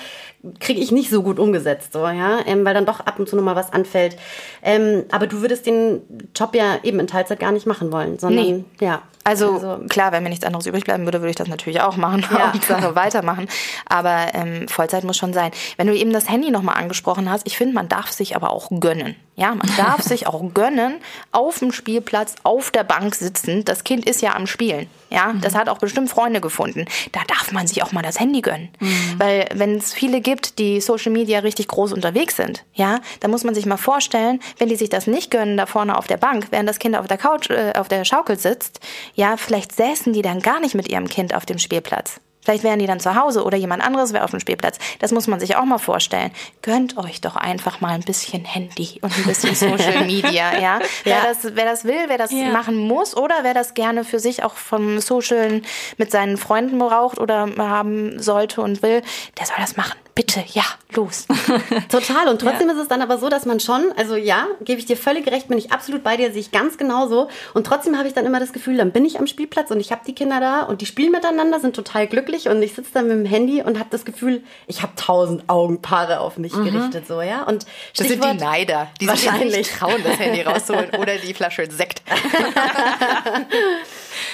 kriege 0.60 0.82
ich 0.82 0.92
nicht 0.92 1.12
so 1.12 1.22
gut 1.22 1.38
umgesetzt, 1.38 1.94
so, 1.94 2.00
ja, 2.00 2.40
ähm, 2.48 2.66
weil 2.66 2.74
dann 2.74 2.88
doch 2.88 3.02
ab 3.02 3.20
und 3.20 3.30
zu 3.30 3.36
nochmal 3.36 3.56
was 3.56 3.72
anfällt. 3.72 4.18
Ähm, 4.64 5.04
aber 5.12 5.28
du 5.28 5.42
würdest 5.42 5.66
den 5.66 6.02
Job 6.36 6.56
ja 6.56 6.80
eben 6.84 7.00
in 7.00 7.08
Teilzeit 7.08 7.40
gar 7.40 7.52
nicht 7.52 7.66
machen 7.66 7.92
wollen, 7.92 8.20
sondern 8.20 8.46
nee. 8.46 8.64
ja. 8.80 9.02
Also, 9.24 9.54
also, 9.54 9.86
klar, 9.88 10.12
wenn 10.12 10.24
mir 10.24 10.30
nichts 10.30 10.46
anderes 10.46 10.66
übrig 10.66 10.84
bleiben 10.84 11.06
würde, 11.06 11.22
würde 11.22 11.30
ich 11.30 11.36
das 11.36 11.48
natürlich 11.48 11.82
auch 11.82 11.96
machen 11.96 12.26
ja. 12.32 12.52
und 12.54 12.64
Sache 12.64 12.96
weitermachen. 12.96 13.48
Aber 13.86 14.34
ähm, 14.34 14.68
Vollzeit 14.68 15.04
muss 15.04 15.18
schon 15.18 15.34
sein. 15.34 15.52
Wenn 15.78 15.88
du 15.88 15.96
eben 15.96 16.12
das 16.12 16.30
Handy 16.30 16.52
nochmal 16.52 16.78
angesprochen 16.78 17.30
hast, 17.30 17.46
ich 17.46 17.58
finde, 17.58 17.74
man 17.74 17.88
darf 17.88 18.12
sich 18.12 18.36
aber 18.36 18.52
auch 18.52 18.70
gönnen. 18.80 19.16
Ja, 19.36 19.56
man 19.56 19.70
darf 19.78 20.02
sich 20.02 20.28
auch 20.28 20.42
gönnen, 20.54 20.96
auf 21.32 21.60
dem 21.60 21.72
Spielplatz, 21.72 22.36
auf 22.44 22.72
der 22.72 22.84
Bank 22.84 23.16
sitzen. 23.16 23.66
Das 23.66 23.84
Kind 23.84 24.08
ist 24.08 24.22
ja 24.22 24.36
am 24.36 24.48
Spielen. 24.48 24.88
Ja, 25.10 25.34
mhm. 25.34 25.42
das 25.42 25.56
hat 25.56 25.68
auch 25.68 25.78
bestimmt 25.78 26.10
Freunde 26.10 26.40
gefunden. 26.42 26.86
Da 27.12 27.20
darf 27.28 27.52
man 27.52 27.68
sich 27.68 27.84
auch 27.84 27.92
mal 27.92 28.02
das 28.02 28.20
Handy 28.20 28.42
gönnen. 28.42 28.70
Mhm. 28.80 29.16
Weil 29.18 29.50
wenn 29.54 29.76
es 29.76 29.94
viele 29.94 30.22
gibt, 30.22 30.58
die 30.58 30.80
Social 30.80 31.12
Media 31.12 31.40
richtig 31.40 31.68
groß 31.68 31.92
unterwegs 31.92 32.38
sind, 32.38 32.64
ja, 32.74 33.00
dann 33.20 33.30
muss 33.30 33.44
man 33.44 33.54
sich 33.54 33.66
mal 33.66 33.78
vorstellen, 33.78 34.40
wenn 34.58 34.70
die 34.70 34.78
sich 34.78 34.90
das 34.90 35.08
nicht 35.08 35.30
gönnen, 35.30 35.58
da 35.58 35.66
vorne 35.66 35.98
auf 35.98 36.08
der 36.08 36.18
Bank, 36.18 36.48
während 36.52 36.70
das 36.70 36.80
Kind 36.80 36.96
auf 36.96 37.08
der 37.08 37.18
Couch, 37.18 37.50
äh, 37.50 37.74
auf 37.76 37.90
der 37.90 38.06
Schaukel 38.06 38.40
sitzt, 38.40 38.80
ja, 39.14 39.38
vielleicht 39.38 39.74
säßen 39.74 40.14
die 40.14 40.22
dann 40.22 40.40
gar 40.40 40.60
nicht 40.60 40.76
mit 40.76 40.90
ihrem 40.90 41.08
Kind 41.08 41.34
auf 41.34 41.46
dem 41.46 41.58
Spielplatz. 41.58 42.20
Vielleicht 42.44 42.64
wären 42.64 42.80
die 42.80 42.88
dann 42.88 43.00
zu 43.00 43.16
Hause 43.16 43.44
oder 43.44 43.58
jemand 43.58 43.84
anderes 43.84 44.14
wäre 44.14 44.24
auf 44.24 44.32
dem 44.32 44.40
Spielplatz. 44.40 44.80
Das 45.00 45.12
muss 45.12 45.28
man 45.28 45.40
sich 45.40 45.56
auch 45.56 45.66
mal 45.66 45.78
vorstellen. 45.78 46.32
Gönnt 46.64 46.98
euch 46.98 47.22
doch 47.22 47.36
einfach 47.36 47.82
mal 47.82 47.90
ein 47.90 48.02
bisschen 48.02 48.44
Handy 48.46 49.00
und 49.02 49.16
ein 49.16 49.26
bisschen 49.26 49.54
Social 49.54 50.06
Media, 50.06 50.54
ja? 50.54 50.60
ja. 50.60 50.80
Wer, 51.04 51.22
das, 51.24 51.56
wer 51.56 51.66
das 51.66 51.86
will, 51.86 52.06
wer 52.08 52.18
das 52.18 52.32
ja. 52.32 52.50
machen 52.50 52.78
muss 52.78 53.16
oder 53.16 53.36
wer 53.44 53.54
das 53.54 53.76
gerne 53.76 54.04
für 54.04 54.20
sich 54.20 54.44
auch 54.44 54.56
vom 54.56 55.00
Socialen 55.00 55.64
mit 55.98 56.10
seinen 56.10 56.38
Freunden 56.38 56.80
braucht 56.80 57.20
oder 57.20 57.48
haben 57.58 58.20
sollte 58.20 58.62
und 58.62 58.82
will, 58.82 59.04
der 59.38 59.46
soll 59.46 59.58
das 59.60 59.78
machen 59.78 60.00
bitte, 60.16 60.44
ja, 60.54 60.64
los. 60.96 61.26
Total. 61.90 62.28
Und 62.28 62.42
trotzdem 62.42 62.68
ja. 62.68 62.74
ist 62.74 62.82
es 62.82 62.88
dann 62.88 63.02
aber 63.02 63.18
so, 63.18 63.30
dass 63.30 63.46
man 63.46 63.60
schon, 63.60 63.92
also 63.98 64.16
ja, 64.16 64.48
gebe 64.62 64.80
ich 64.80 64.86
dir 64.86 64.98
völlig 64.98 65.28
recht, 65.28 65.48
bin 65.48 65.58
ich 65.58 65.72
absolut 65.72 66.04
bei 66.04 66.18
dir, 66.18 66.32
sehe 66.32 66.42
ich 66.42 66.52
ganz 66.52 66.78
genauso. 66.78 67.30
Und 67.54 67.66
trotzdem 67.66 67.98
habe 67.98 68.08
ich 68.08 68.14
dann 68.14 68.26
immer 68.26 68.40
das 68.40 68.54
Gefühl, 68.54 68.78
dann 68.78 68.92
bin 68.92 69.06
ich 69.06 69.20
am 69.20 69.28
Spielplatz 69.28 69.72
und 69.72 69.80
ich 69.80 69.92
habe 69.92 70.02
die 70.06 70.14
Kinder 70.14 70.40
da 70.40 70.64
und 70.64 70.82
die 70.82 70.86
spielen 70.86 71.12
miteinander, 71.12 71.60
sind 71.60 71.76
total 71.76 72.08
glücklich 72.08 72.50
und 72.50 72.62
ich 72.62 72.74
sitze 72.74 72.92
dann 72.94 73.08
mit 73.08 73.18
dem 73.18 73.26
Handy 73.26 73.62
und 73.62 73.80
habe 73.80 73.90
das 73.90 74.06
Gefühl, 74.06 74.44
ich 74.68 74.82
habe 74.82 74.94
tausend 74.96 75.44
Augenpaare 75.48 76.20
auf 76.20 76.38
mich 76.38 76.54
mhm. 76.54 76.66
gerichtet, 76.66 77.08
so, 77.08 77.22
ja. 77.22 77.44
Und 77.44 77.66
das 77.96 78.08
sind 78.08 78.24
die 78.24 78.38
Neider, 78.38 78.90
die 79.00 79.08
wahrscheinlich 79.08 79.68
sich 79.68 79.72
trauen, 79.72 80.02
das 80.04 80.20
Handy 80.20 80.42
rauszuholen 80.52 80.90
oder 81.00 81.18
die 81.18 81.34
Flasche 81.34 81.70
Sekt. 81.72 82.02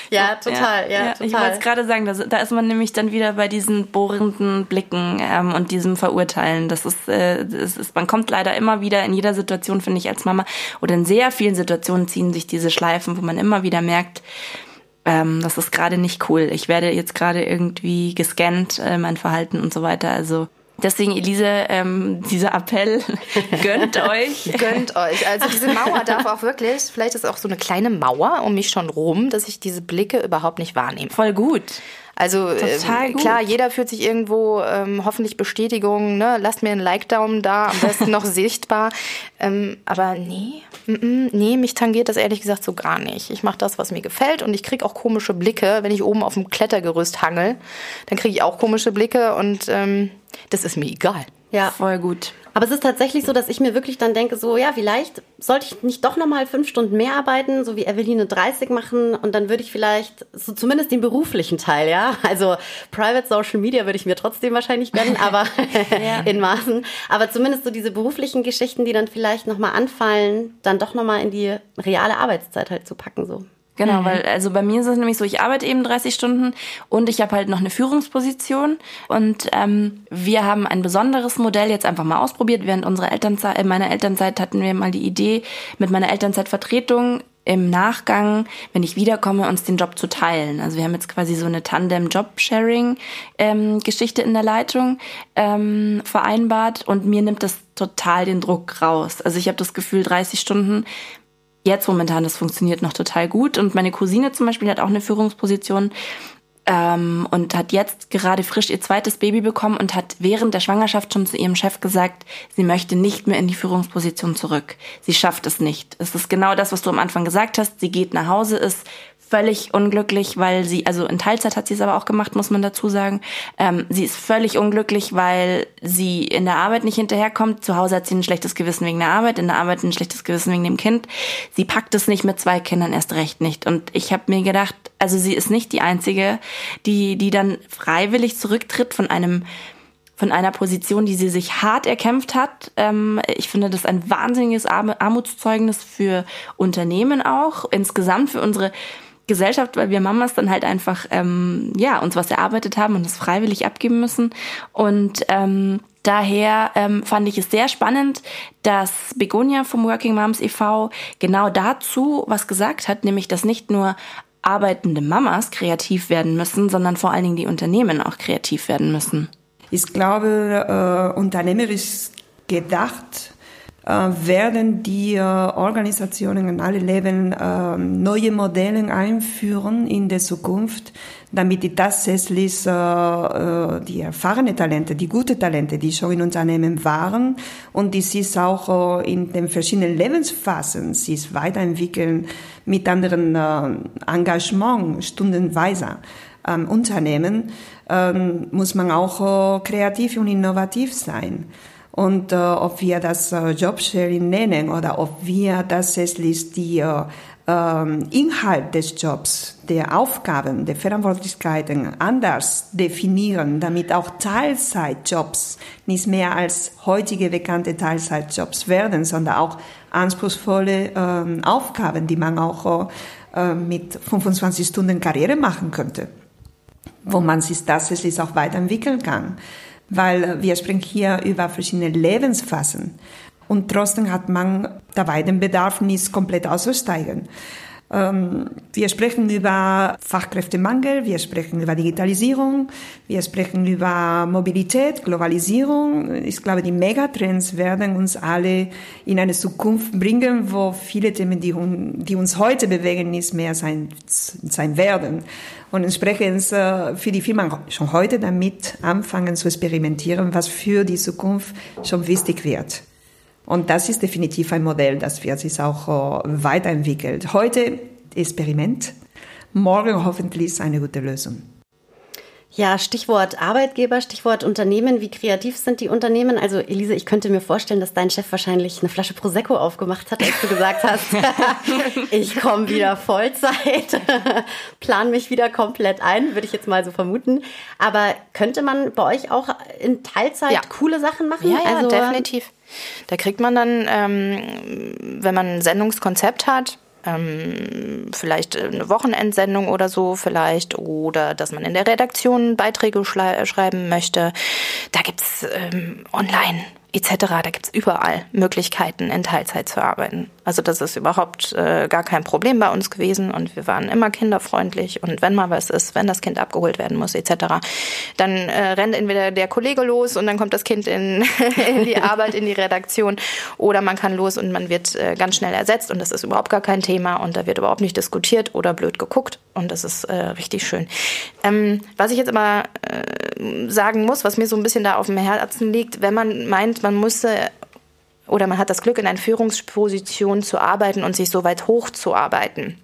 ja, 0.10 0.36
total, 0.36 0.90
ja, 0.90 1.06
ja, 1.06 1.14
total. 1.14 1.28
Ich 1.28 1.34
wollte 1.34 1.52
es 1.52 1.60
gerade 1.60 1.86
sagen, 1.86 2.06
da, 2.06 2.14
da, 2.14 2.38
ist 2.38 2.52
man 2.52 2.68
nämlich 2.68 2.94
dann 2.94 3.12
wieder 3.12 3.34
bei 3.34 3.48
diesen 3.48 3.88
bohrenden 3.88 4.66
Blicken 4.66 5.20
ähm, 5.22 5.54
und 5.54 5.72
diesem 5.72 5.98
Verurteilen. 5.98 6.47
Das 6.68 6.86
ist, 6.86 7.08
äh, 7.08 7.46
das 7.46 7.78
ist, 7.78 7.96
man 7.96 8.08
kommt 8.08 8.30
leider 8.30 8.56
immer 8.56 8.82
wieder 8.82 9.04
in 9.04 9.14
jeder 9.14 9.34
Situation, 9.34 9.82
finde 9.82 10.00
ich, 10.00 10.10
als 10.10 10.26
Mama, 10.26 10.46
oder 10.82 10.96
in 10.96 11.06
sehr 11.06 11.32
vielen 11.32 11.56
Situationen 11.56 12.08
ziehen 12.08 12.34
sich 12.34 12.48
diese 12.48 12.72
Schleifen, 12.72 13.18
wo 13.18 13.22
man 13.22 13.38
immer 13.38 13.64
wieder 13.64 13.82
merkt, 13.82 14.22
ähm, 15.06 15.42
das 15.42 15.58
ist 15.58 15.72
gerade 15.72 15.98
nicht 15.98 16.30
cool. 16.30 16.50
Ich 16.52 16.68
werde 16.68 16.92
jetzt 16.92 17.16
gerade 17.16 17.44
irgendwie 17.44 18.14
gescannt, 18.14 18.80
äh, 18.80 18.98
mein 18.98 19.18
Verhalten 19.18 19.62
und 19.62 19.74
so 19.74 19.82
weiter. 19.82 20.10
Also 20.10 20.48
Deswegen, 20.82 21.12
Elise, 21.18 21.66
ähm, 21.70 22.22
dieser 22.30 22.54
Appell, 22.54 23.02
gönnt 23.64 23.98
euch. 23.98 24.54
gönnt 24.60 24.96
euch. 24.96 25.28
Also 25.28 25.48
diese 25.50 25.74
Mauer 25.74 26.04
darf 26.06 26.28
auch 26.28 26.44
wirklich, 26.44 26.84
vielleicht 26.84 27.16
ist 27.16 27.26
auch 27.26 27.38
so 27.38 27.48
eine 27.48 27.58
kleine 27.58 27.90
Mauer 27.90 28.44
um 28.46 28.54
mich 28.54 28.70
schon 28.70 28.90
rum, 28.90 29.32
dass 29.32 29.48
ich 29.48 29.60
diese 29.60 29.82
Blicke 29.82 30.20
überhaupt 30.20 30.60
nicht 30.60 30.76
wahrnehme. 30.76 31.10
Voll 31.10 31.34
gut. 31.34 31.64
Also 32.20 32.50
äh, 32.50 33.14
klar, 33.14 33.44
jeder 33.44 33.70
fühlt 33.70 33.90
sich 33.90 34.02
irgendwo 34.02 34.60
ähm, 34.62 35.06
hoffentlich 35.06 35.38
Bestätigung, 35.38 36.18
ne? 36.18 36.38
Lasst 36.40 36.64
mir 36.64 36.72
einen 36.72 36.82
Like-Daumen 36.82 37.44
da, 37.44 37.68
am 37.68 37.80
besten 37.80 38.10
noch 38.10 38.26
sichtbar. 38.26 38.90
Ähm, 39.40 39.78
aber 39.86 40.16
nee, 40.16 40.64
mm, 40.88 40.94
mm, 40.94 41.30
nee, 41.32 41.58
mich 41.58 41.76
tangiert 41.76 42.10
das 42.10 42.18
ehrlich 42.18 42.42
gesagt 42.42 42.64
so 42.64 42.74
gar 42.74 42.98
nicht. 42.98 43.30
Ich 43.30 43.44
mache 43.44 43.60
das, 43.60 43.78
was 43.78 43.92
mir 43.92 44.02
gefällt 44.02 44.42
und 44.42 44.56
ich 44.56 44.64
krieg 44.64 44.82
auch 44.82 44.96
komische 44.96 45.36
Blicke, 45.36 45.84
wenn 45.84 45.92
ich 45.92 46.02
oben 46.02 46.24
auf 46.24 46.34
dem 46.34 46.50
Klettergerüst 46.50 47.22
hangel, 47.22 47.56
dann 48.08 48.18
kriege 48.18 48.34
ich 48.34 48.42
auch 48.42 48.58
komische 48.58 48.92
Blicke 48.92 49.36
und 49.36 49.68
ähm, 49.70 50.10
das 50.50 50.64
ist 50.64 50.76
mir 50.76 50.88
egal. 50.88 51.24
Ja, 51.52 51.70
voll 51.70 52.00
gut. 52.00 52.34
Aber 52.58 52.66
es 52.66 52.72
ist 52.72 52.82
tatsächlich 52.82 53.24
so, 53.24 53.34
dass 53.34 53.50
ich 53.50 53.60
mir 53.60 53.76
wirklich 53.76 54.00
dann 54.00 54.16
denke, 54.16 54.36
so, 54.36 54.58
ja, 54.58 54.72
vielleicht 54.74 55.22
sollte 55.38 55.68
ich 55.68 55.84
nicht 55.84 56.04
doch 56.04 56.18
nochmal 56.18 56.48
fünf 56.48 56.68
Stunden 56.68 56.98
mehr 56.98 57.14
arbeiten, 57.14 57.64
so 57.64 57.76
wie 57.76 57.86
Eveline 57.86 58.26
30 58.26 58.72
machen 58.72 59.14
und 59.14 59.36
dann 59.36 59.48
würde 59.48 59.62
ich 59.62 59.72
vielleicht 59.72 60.26
so 60.34 60.54
zumindest 60.54 60.92
den 60.92 61.00
beruflichen 61.00 61.60
Teil, 61.60 61.88
ja, 61.88 62.18
also 62.24 62.56
Private 62.90 63.28
Social 63.28 63.60
Media 63.60 63.86
würde 63.86 63.98
ich 63.98 64.08
mir 64.08 64.16
trotzdem 64.16 64.56
wahrscheinlich 64.56 64.92
gönnen, 64.92 65.18
aber 65.22 65.44
ja. 65.92 66.22
in 66.26 66.40
Maßen, 66.40 66.84
aber 67.10 67.30
zumindest 67.30 67.64
so 67.64 67.70
diese 67.70 67.92
beruflichen 67.92 68.42
Geschichten, 68.42 68.86
die 68.86 68.94
dann 68.94 69.08
vielleicht 69.08 69.46
nochmal 69.46 69.74
anfallen, 69.74 70.58
dann 70.64 70.80
doch 70.80 70.96
nochmal 70.96 71.22
in 71.22 71.30
die 71.30 71.56
reale 71.78 72.18
Arbeitszeit 72.18 72.72
halt 72.72 72.88
zu 72.88 72.96
packen, 72.96 73.28
so. 73.28 73.46
Genau, 73.78 74.02
mhm. 74.02 74.06
weil 74.06 74.22
also 74.24 74.52
bei 74.52 74.62
mir 74.62 74.82
ist 74.82 74.88
es 74.88 74.98
nämlich 74.98 75.18
so, 75.18 75.24
ich 75.24 75.40
arbeite 75.40 75.66
eben 75.66 75.84
30 75.84 76.14
Stunden 76.14 76.54
und 76.90 77.08
ich 77.08 77.22
habe 77.22 77.36
halt 77.36 77.48
noch 77.48 77.60
eine 77.60 77.70
Führungsposition 77.70 78.78
und 79.08 79.48
ähm, 79.54 80.06
wir 80.10 80.44
haben 80.44 80.68
ein 80.68 80.82
besonderes 80.82 81.38
Modell 81.38 81.70
jetzt 81.70 81.86
einfach 81.86 82.04
mal 82.04 82.20
ausprobiert. 82.20 82.66
Während 82.66 82.86
unserer 82.86 83.12
Elternzeit, 83.12 83.58
äh, 83.58 83.64
meiner 83.64 83.90
Elternzeit 83.90 84.40
hatten 84.40 84.62
wir 84.62 84.74
mal 84.74 84.92
die 84.92 85.06
Idee, 85.06 85.44
mit 85.78 85.92
meiner 85.92 86.12
Elternzeitvertretung 86.12 87.22
im 87.48 87.70
Nachgang, 87.70 88.46
wenn 88.74 88.84
ich 88.84 88.98
wiederkomme, 88.98 89.48
uns 89.48 89.64
den 89.64 89.78
Job 89.78 89.98
zu 89.98 90.10
teilen. 90.10 90.60
Also 90.60 90.76
wir 90.76 90.84
haben 90.84 90.94
jetzt 90.94 91.08
quasi 91.08 91.34
so 91.34 91.46
eine 91.46 91.64
Tandem-Job-Sharing-Geschichte 91.64 94.22
ähm, 94.22 94.28
in 94.28 94.34
der 94.34 94.44
Leitung 94.44 94.98
ähm, 95.36 96.02
vereinbart 96.04 96.86
und 96.86 97.06
mir 97.06 97.22
nimmt 97.22 97.44
das 97.44 97.60
total 97.76 98.26
den 98.26 98.42
Druck 98.42 98.82
raus. 98.82 99.22
Also 99.22 99.40
ich 99.40 99.48
habe 99.48 99.58
das 99.58 99.74
Gefühl, 99.74 100.04
30 100.04 100.42
Stunden 100.42 100.84
jetzt 101.68 101.88
momentan, 101.88 102.24
das 102.24 102.36
funktioniert 102.38 102.82
noch 102.82 102.94
total 102.94 103.28
gut. 103.28 103.60
Und 103.60 103.76
meine 103.76 103.92
Cousine 103.92 104.32
zum 104.32 104.48
Beispiel 104.48 104.70
hat 104.70 104.80
auch 104.80 104.88
eine 104.88 105.02
Führungsposition. 105.02 105.92
ähm, 106.70 107.26
und 107.32 107.56
hat 107.56 107.72
jetzt 107.72 108.10
gerade 108.10 108.44
frisch 108.44 108.70
ihr 108.70 108.82
zweites 108.82 109.16
Baby 109.18 109.40
bekommen 109.40 109.78
und 109.78 109.96
hat 109.96 110.18
während 110.20 110.54
der 110.54 110.60
Schwangerschaft 110.60 111.14
schon 111.14 111.26
zu 111.26 111.38
ihrem 111.38 111.56
Chef 111.56 111.80
gesagt, 111.80 112.26
sie 112.56 112.64
möchte 112.64 112.98
nicht 112.98 113.26
mehr 113.26 113.40
in 113.40 113.48
die 113.48 113.56
Führungsposition 113.56 114.36
zurück. 114.36 114.76
Sie 115.02 115.14
schafft 115.14 115.48
es 115.48 115.62
nicht. 115.62 115.96
Es 115.98 116.14
ist 116.14 116.30
genau 116.30 116.56
das, 116.56 116.74
was 116.74 116.82
du 116.82 116.90
am 116.90 117.00
Anfang 117.00 117.24
gesagt 117.24 117.58
hast. 117.58 117.80
Sie 117.80 117.90
geht 117.90 118.14
nach 118.14 118.28
Hause, 118.28 118.58
ist 118.58 118.86
völlig 119.30 119.74
unglücklich, 119.74 120.38
weil 120.38 120.64
sie, 120.64 120.86
also 120.86 121.06
in 121.06 121.20
Teilzeit 121.20 121.56
hat 121.56 121.68
sie 121.68 121.74
es 121.74 121.82
aber 121.82 121.96
auch 121.96 122.06
gemacht, 122.06 122.36
muss 122.36 122.50
man 122.50 122.62
dazu 122.62 122.90
sagen. 122.90 123.22
Ähm, 123.58 123.86
sie 123.90 124.06
ist 124.06 124.16
völlig 124.16 124.58
unglücklich, 124.58 125.14
weil 125.14 125.68
sie 125.82 126.24
in 126.24 126.46
der 126.46 126.56
Arbeit 126.56 126.84
nicht 126.84 126.96
hinterherkommt. 126.96 127.64
Zu 127.64 127.76
Hause 127.76 127.98
hat 127.98 128.08
sie 128.08 128.16
ein 128.16 128.24
schlechtes 128.24 128.56
Gewissen 128.56 128.86
wegen 128.86 129.00
der 129.00 129.10
Arbeit, 129.10 129.40
in 129.40 129.48
der 129.48 129.58
Arbeit 129.58 129.84
ein 129.84 129.92
schlechtes 129.92 130.24
Gewissen 130.24 130.54
wegen 130.54 130.64
dem 130.64 130.78
Kind. 130.78 131.08
Sie 131.54 131.66
packt 131.66 131.94
es 131.96 132.08
nicht 132.08 132.24
mit 132.24 132.40
zwei 132.40 132.60
Kindern 132.60 132.94
erst 132.94 133.14
recht 133.14 133.42
nicht. 133.42 133.66
Und 133.66 133.90
ich 133.94 134.14
habe 134.14 134.24
mir 134.28 134.44
gedacht, 134.44 134.76
also 135.00 135.18
sie 135.18 135.34
ist 135.34 135.50
nicht 135.50 135.72
die 135.72 135.82
einzige, 135.82 136.40
die, 136.86 137.18
die 137.18 137.30
dann 137.30 137.58
freiwillig 137.70 138.38
zurücktritt 138.38 138.94
von 138.94 139.08
einem 139.08 139.44
von 140.18 140.32
einer 140.32 140.50
Position, 140.50 141.06
die 141.06 141.14
sie 141.14 141.30
sich 141.30 141.62
hart 141.62 141.86
erkämpft 141.86 142.34
hat. 142.34 142.72
Ähm, 142.76 143.22
ich 143.28 143.48
finde 143.50 143.70
das 143.70 143.86
ein 143.86 144.10
wahnsinniges 144.10 144.66
Armutszeugnis 144.66 145.84
für 145.84 146.26
Unternehmen 146.58 147.22
auch, 147.22 147.66
insgesamt 147.70 148.32
für 148.32 148.42
unsere 148.42 148.72
Gesellschaft, 149.28 149.76
weil 149.76 149.90
wir 149.90 150.02
Mamas 150.02 150.34
dann 150.34 150.50
halt 150.50 150.64
einfach 150.64 151.06
ähm, 151.12 151.74
ja 151.76 152.00
uns 152.00 152.16
was 152.16 152.32
erarbeitet 152.32 152.78
haben 152.78 152.96
und 152.96 153.06
es 153.06 153.18
freiwillig 153.18 153.66
abgeben 153.66 154.00
müssen. 154.00 154.32
Und 154.72 155.26
ähm, 155.28 155.82
daher 156.04 156.72
ähm, 156.76 157.04
fand 157.04 157.28
ich 157.28 157.38
es 157.38 157.52
sehr 157.52 157.68
spannend, 157.68 158.22
dass 158.64 158.92
Begonia 159.16 159.66
vom 159.66 159.84
Working 159.84 160.16
Moms 160.16 160.40
e.V. 160.40 160.90
genau 161.20 161.50
dazu 161.50 162.24
was 162.28 162.48
gesagt 162.48 162.88
hat, 162.88 163.04
nämlich 163.04 163.28
dass 163.28 163.44
nicht 163.44 163.70
nur 163.70 163.96
arbeitende 164.42 165.02
Mamas 165.02 165.52
kreativ 165.52 166.10
werden 166.10 166.38
müssen, 166.38 166.70
sondern 166.70 166.96
vor 166.96 167.12
allen 167.12 167.24
Dingen 167.24 167.36
die 167.36 167.48
Unternehmen 167.48 168.02
auch 168.02 168.18
kreativ 168.18 168.70
werden 168.70 168.94
müssen. 168.94 169.28
Ich 169.72 169.92
glaube, 169.92 171.14
äh, 171.16 171.20
unternehmerisch 171.20 172.10
gedacht 172.48 173.34
werden 173.88 174.84
die 174.84 175.16
äh, 175.16 175.22
Organisationen 175.22 176.50
in 176.50 176.60
alle 176.60 176.80
Leben 176.80 177.32
äh, 177.32 177.78
neue 177.78 178.32
Modelle 178.34 178.94
einführen 178.94 179.88
in 179.88 180.10
der 180.10 180.20
Zukunft, 180.20 180.92
damit 181.32 181.64
die 181.64 181.74
tatsächlich 181.74 182.64
die 182.64 184.02
erfahrenen 184.02 184.56
Talente, 184.56 184.96
die 184.96 185.08
gute 185.08 185.38
Talente, 185.38 185.78
die 185.78 185.92
schon 185.92 186.14
in 186.14 186.22
Unternehmen 186.22 186.84
waren 186.86 187.36
und 187.74 187.94
die 187.94 188.02
sich 188.02 188.38
auch 188.40 189.02
in 189.04 189.34
den 189.34 189.50
verschiedenen 189.50 189.98
Lebensphasen 189.98 190.94
sich 190.94 191.34
weiterentwickeln 191.34 192.28
mit 192.66 192.88
anderen 192.88 193.36
Engagement 194.06 195.04
stundenweise 195.04 195.98
am 196.44 196.70
Unternehmen, 196.70 197.52
ähm, 197.90 198.48
muss 198.52 198.74
man 198.74 198.90
auch 198.90 199.64
kreativ 199.64 200.16
und 200.16 200.28
innovativ 200.28 200.94
sein. 200.94 201.46
Und 201.98 202.32
äh, 202.32 202.36
ob 202.36 202.80
wir 202.80 203.00
das 203.00 203.32
äh, 203.32 203.50
Jobsharing 203.50 204.30
nennen 204.30 204.70
oder 204.70 205.00
ob 205.00 205.26
wir 205.26 205.68
tatsächlich 205.68 206.52
die 206.52 206.78
äh, 206.78 207.04
ähm, 207.48 208.04
Inhalt 208.12 208.76
des 208.76 209.02
Jobs, 209.02 209.58
der 209.68 209.98
Aufgaben, 209.98 210.66
der 210.66 210.76
Verantwortlichkeiten 210.76 212.00
anders 212.00 212.70
definieren, 212.72 213.60
damit 213.60 213.92
auch 213.92 214.12
Teilzeitjobs 214.20 215.58
nicht 215.88 216.06
mehr 216.06 216.36
als 216.36 216.74
heutige 216.86 217.32
bekannte 217.32 217.76
Teilzeitjobs 217.76 218.68
werden, 218.68 219.04
sondern 219.04 219.34
auch 219.38 219.58
anspruchsvolle 219.90 220.92
ähm, 220.96 221.44
Aufgaben, 221.44 222.06
die 222.06 222.16
man 222.16 222.38
auch 222.38 222.92
äh, 223.34 223.56
mit 223.56 223.96
25 223.96 224.68
Stunden 224.68 225.00
Karriere 225.00 225.36
machen 225.36 225.72
könnte, 225.72 226.10
wo 227.06 227.22
man 227.22 227.42
sich 227.42 227.64
tatsächlich 227.64 228.22
auch 228.22 228.36
weiterentwickeln 228.36 229.02
kann 229.02 229.38
weil 229.90 230.42
wir 230.42 230.56
sprechen 230.56 230.82
hier 230.82 231.22
über 231.24 231.50
verschiedene 231.50 231.90
Lebensphasen. 231.90 232.96
Und 233.48 233.72
trotzdem 233.72 234.12
hat 234.12 234.28
man 234.28 234.82
dabei 234.94 235.24
den 235.24 235.40
Bedarf 235.40 235.82
nicht 235.82 236.12
komplett 236.12 236.48
auszusteigen. 236.48 237.30
Ähm, 237.90 238.50
wir 238.74 238.90
sprechen 238.90 239.30
über 239.30 239.98
Fachkräftemangel, 240.02 241.06
wir 241.06 241.20
sprechen 241.20 241.62
über 241.62 241.74
Digitalisierung, 241.74 242.68
wir 243.08 243.22
sprechen 243.22 243.66
über 243.66 244.26
Mobilität, 244.26 245.06
Globalisierung. 245.06 246.14
Ich 246.16 246.44
glaube, 246.44 246.62
die 246.62 246.74
Megatrends 246.74 247.56
werden 247.56 247.96
uns 247.96 248.18
alle 248.18 248.68
in 249.06 249.20
eine 249.20 249.32
Zukunft 249.32 249.98
bringen, 249.98 250.52
wo 250.52 250.74
viele 250.74 251.14
Themen, 251.14 251.40
die, 251.40 251.54
die 252.04 252.16
uns 252.16 252.38
heute 252.38 252.68
bewegen, 252.68 253.10
nicht 253.10 253.34
mehr 253.34 253.56
sein, 253.56 253.88
sein 254.06 254.76
werden. 254.76 255.24
Und 255.72 255.84
entsprechend 255.84 256.52
äh, 256.52 256.96
für 256.98 257.12
die 257.14 257.22
Firmen 257.22 257.52
schon 257.70 257.94
heute 257.94 258.20
damit 258.20 258.78
anfangen 258.82 259.38
zu 259.38 259.48
experimentieren, 259.48 260.34
was 260.34 260.48
für 260.48 260.84
die 260.84 260.96
Zukunft 260.96 261.56
schon 261.84 262.06
wichtig 262.08 262.44
wird. 262.44 262.84
Und 263.48 263.70
das 263.70 263.88
ist 263.88 264.02
definitiv 264.02 264.52
ein 264.52 264.62
Modell, 264.62 265.00
das 265.00 265.24
wird 265.24 265.40
sich 265.40 265.60
auch 265.62 265.88
äh, 265.88 266.22
weiterentwickelt. 266.26 267.32
Heute 267.32 267.80
Experiment, 268.14 268.94
morgen 269.54 270.04
hoffentlich 270.04 270.60
eine 270.60 270.82
gute 270.82 271.00
Lösung. 271.00 271.42
Ja, 272.52 272.78
Stichwort 272.78 273.42
Arbeitgeber, 273.42 274.02
Stichwort 274.02 274.44
Unternehmen. 274.44 275.00
Wie 275.00 275.10
kreativ 275.10 275.56
sind 275.56 275.80
die 275.80 275.88
Unternehmen? 275.88 276.38
Also 276.38 276.58
Elise, 276.58 276.94
ich 276.94 277.06
könnte 277.06 277.30
mir 277.30 277.40
vorstellen, 277.40 277.80
dass 277.80 277.94
dein 277.94 278.10
Chef 278.10 278.30
wahrscheinlich 278.32 278.82
eine 278.82 278.90
Flasche 278.90 279.14
Prosecco 279.14 279.56
aufgemacht 279.56 280.12
hat, 280.12 280.22
als 280.22 280.42
du 280.42 280.48
gesagt 280.48 280.84
hast, 280.84 281.06
ich 282.12 282.38
komme 282.38 282.68
wieder 282.68 282.98
Vollzeit, 282.98 284.02
plan 284.82 285.10
mich 285.10 285.30
wieder 285.30 285.50
komplett 285.50 286.02
ein, 286.02 286.34
würde 286.34 286.46
ich 286.46 286.52
jetzt 286.52 286.68
mal 286.68 286.84
so 286.84 286.92
vermuten. 286.92 287.44
Aber 287.78 288.14
könnte 288.34 288.62
man 288.62 288.92
bei 288.92 289.16
euch 289.16 289.32
auch 289.32 289.48
in 289.80 290.04
Teilzeit 290.04 290.52
ja. 290.52 290.62
coole 290.68 291.00
Sachen 291.00 291.30
machen? 291.30 291.50
Ja, 291.50 291.60
ja, 291.64 291.78
also, 291.78 291.90
definitiv. 291.90 292.52
Da 293.08 293.18
kriegt 293.18 293.40
man 293.40 293.56
dann, 293.56 293.86
ähm, 293.90 294.96
wenn 295.00 295.36
man 295.36 295.48
ein 295.48 295.62
Sendungskonzept 295.62 296.48
hat, 296.48 296.78
ähm, 297.06 298.12
vielleicht 298.14 298.58
eine 298.58 298.90
Wochenendsendung 298.90 299.70
oder 299.70 299.90
so 299.90 300.16
vielleicht 300.16 300.78
oder 300.78 301.34
dass 301.34 301.52
man 301.52 301.64
in 301.64 301.74
der 301.74 301.88
Redaktion 301.88 302.58
Beiträge 302.58 303.04
schreiben 303.06 303.90
möchte. 303.90 304.34
Da 304.92 305.02
gibt's 305.02 305.46
ähm, 305.54 306.04
online 306.12 306.66
etc. 306.94 307.26
Da 307.28 307.42
gibt's 307.42 307.70
überall 307.74 308.26
Möglichkeiten, 308.32 309.10
in 309.10 309.24
Teilzeit 309.24 309.70
zu 309.70 309.82
arbeiten. 309.84 310.30
Also 310.48 310.62
das 310.62 310.80
ist 310.80 310.96
überhaupt 310.96 311.52
äh, 311.52 311.90
gar 311.90 312.04
kein 312.04 312.24
Problem 312.24 312.58
bei 312.58 312.72
uns 312.72 312.90
gewesen 312.90 313.32
und 313.32 313.58
wir 313.58 313.68
waren 313.68 313.90
immer 313.90 314.10
kinderfreundlich 314.10 315.04
und 315.04 315.22
wenn 315.22 315.36
mal 315.36 315.50
was 315.50 315.70
ist, 315.70 315.94
wenn 315.94 316.08
das 316.08 316.22
Kind 316.22 316.40
abgeholt 316.40 316.80
werden 316.80 316.96
muss 316.96 317.16
etc., 317.16 317.56
dann 318.16 318.32
äh, 318.32 318.72
rennt 318.72 318.96
entweder 318.96 319.32
der 319.32 319.50
Kollege 319.50 319.82
los 319.84 320.16
und 320.16 320.26
dann 320.26 320.38
kommt 320.38 320.54
das 320.54 320.64
Kind 320.64 320.88
in, 320.88 321.26
in 321.68 321.84
die 321.84 321.98
Arbeit, 321.98 322.34
in 322.34 322.46
die 322.46 322.54
Redaktion 322.54 323.18
oder 323.58 323.82
man 323.82 323.98
kann 323.98 324.16
los 324.16 324.38
und 324.38 324.54
man 324.54 324.70
wird 324.70 324.96
äh, 324.96 325.16
ganz 325.16 325.36
schnell 325.36 325.54
ersetzt 325.54 325.92
und 325.92 326.00
das 326.00 326.12
ist 326.12 326.24
überhaupt 326.24 326.50
gar 326.50 326.62
kein 326.62 326.80
Thema 326.80 327.18
und 327.18 327.36
da 327.36 327.46
wird 327.46 327.58
überhaupt 327.58 327.82
nicht 327.82 327.98
diskutiert 327.98 328.56
oder 328.56 328.74
blöd 328.74 328.98
geguckt 328.98 329.40
und 329.54 329.70
das 329.70 329.84
ist 329.84 330.06
äh, 330.06 330.16
richtig 330.16 330.66
schön. 330.66 330.88
Ähm, 331.44 331.82
was 331.98 332.12
ich 332.12 332.18
jetzt 332.18 332.30
aber 332.30 332.64
äh, 332.84 333.70
sagen 333.70 334.06
muss, 334.06 334.24
was 334.24 334.38
mir 334.38 334.48
so 334.48 334.56
ein 334.56 334.64
bisschen 334.64 334.86
da 334.86 334.96
auf 334.96 335.08
dem 335.08 335.18
Herzen 335.18 335.74
liegt, 335.74 336.02
wenn 336.02 336.14
man 336.14 336.48
meint, 336.48 336.84
man 336.84 336.98
müsse 336.98 337.36
oder 338.28 338.48
man 338.48 338.58
hat 338.58 338.70
das 338.70 338.82
Glück, 338.82 338.98
in 338.98 339.08
einer 339.08 339.18
Führungsposition 339.18 340.44
zu 340.44 340.60
arbeiten 340.60 341.04
und 341.04 341.16
sich 341.16 341.30
so 341.30 341.44
weit 341.44 341.68
hochzuarbeiten. 341.68 342.78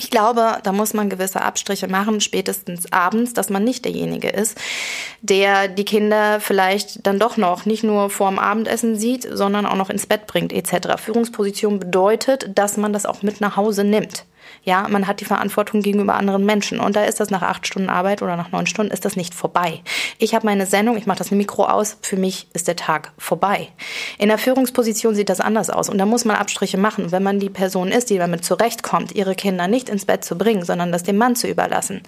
Ich 0.00 0.10
glaube, 0.10 0.58
da 0.62 0.70
muss 0.70 0.94
man 0.94 1.10
gewisse 1.10 1.42
Abstriche 1.42 1.88
machen, 1.88 2.20
spätestens 2.20 2.92
abends, 2.92 3.32
dass 3.32 3.50
man 3.50 3.64
nicht 3.64 3.84
derjenige 3.84 4.28
ist, 4.28 4.56
der 5.22 5.66
die 5.66 5.84
Kinder 5.84 6.38
vielleicht 6.38 7.04
dann 7.04 7.18
doch 7.18 7.36
noch 7.36 7.66
nicht 7.66 7.82
nur 7.82 8.08
vorm 8.08 8.38
Abendessen 8.38 8.96
sieht, 8.96 9.28
sondern 9.28 9.66
auch 9.66 9.74
noch 9.74 9.90
ins 9.90 10.06
Bett 10.06 10.28
bringt 10.28 10.52
etc. 10.52 11.02
Führungsposition 11.02 11.80
bedeutet, 11.80 12.56
dass 12.56 12.76
man 12.76 12.92
das 12.92 13.06
auch 13.06 13.22
mit 13.22 13.40
nach 13.40 13.56
Hause 13.56 13.82
nimmt. 13.82 14.24
Ja, 14.68 14.86
man 14.86 15.06
hat 15.06 15.20
die 15.20 15.24
Verantwortung 15.24 15.80
gegenüber 15.80 16.12
anderen 16.12 16.44
Menschen. 16.44 16.78
Und 16.78 16.94
da 16.94 17.04
ist 17.04 17.20
das 17.20 17.30
nach 17.30 17.40
acht 17.40 17.66
Stunden 17.66 17.88
Arbeit 17.88 18.20
oder 18.20 18.36
nach 18.36 18.52
neun 18.52 18.66
Stunden 18.66 18.92
ist 18.92 19.06
das 19.06 19.16
nicht 19.16 19.32
vorbei. 19.32 19.80
Ich 20.18 20.34
habe 20.34 20.44
meine 20.44 20.66
Sendung, 20.66 20.98
ich 20.98 21.06
mache 21.06 21.16
das 21.16 21.30
Mikro 21.30 21.64
aus, 21.64 21.96
für 22.02 22.18
mich 22.18 22.48
ist 22.52 22.68
der 22.68 22.76
Tag 22.76 23.12
vorbei. 23.16 23.68
In 24.18 24.28
der 24.28 24.36
Führungsposition 24.36 25.14
sieht 25.14 25.30
das 25.30 25.40
anders 25.40 25.70
aus. 25.70 25.88
Und 25.88 25.96
da 25.96 26.04
muss 26.04 26.26
man 26.26 26.36
Abstriche 26.36 26.76
machen. 26.76 27.12
Wenn 27.12 27.22
man 27.22 27.40
die 27.40 27.48
Person 27.48 27.88
ist, 27.88 28.10
die 28.10 28.18
damit 28.18 28.44
zurechtkommt, 28.44 29.12
ihre 29.12 29.34
Kinder 29.34 29.68
nicht 29.68 29.88
ins 29.88 30.04
Bett 30.04 30.22
zu 30.22 30.36
bringen, 30.36 30.66
sondern 30.66 30.92
das 30.92 31.02
dem 31.02 31.16
Mann 31.16 31.34
zu 31.34 31.48
überlassen, 31.48 32.02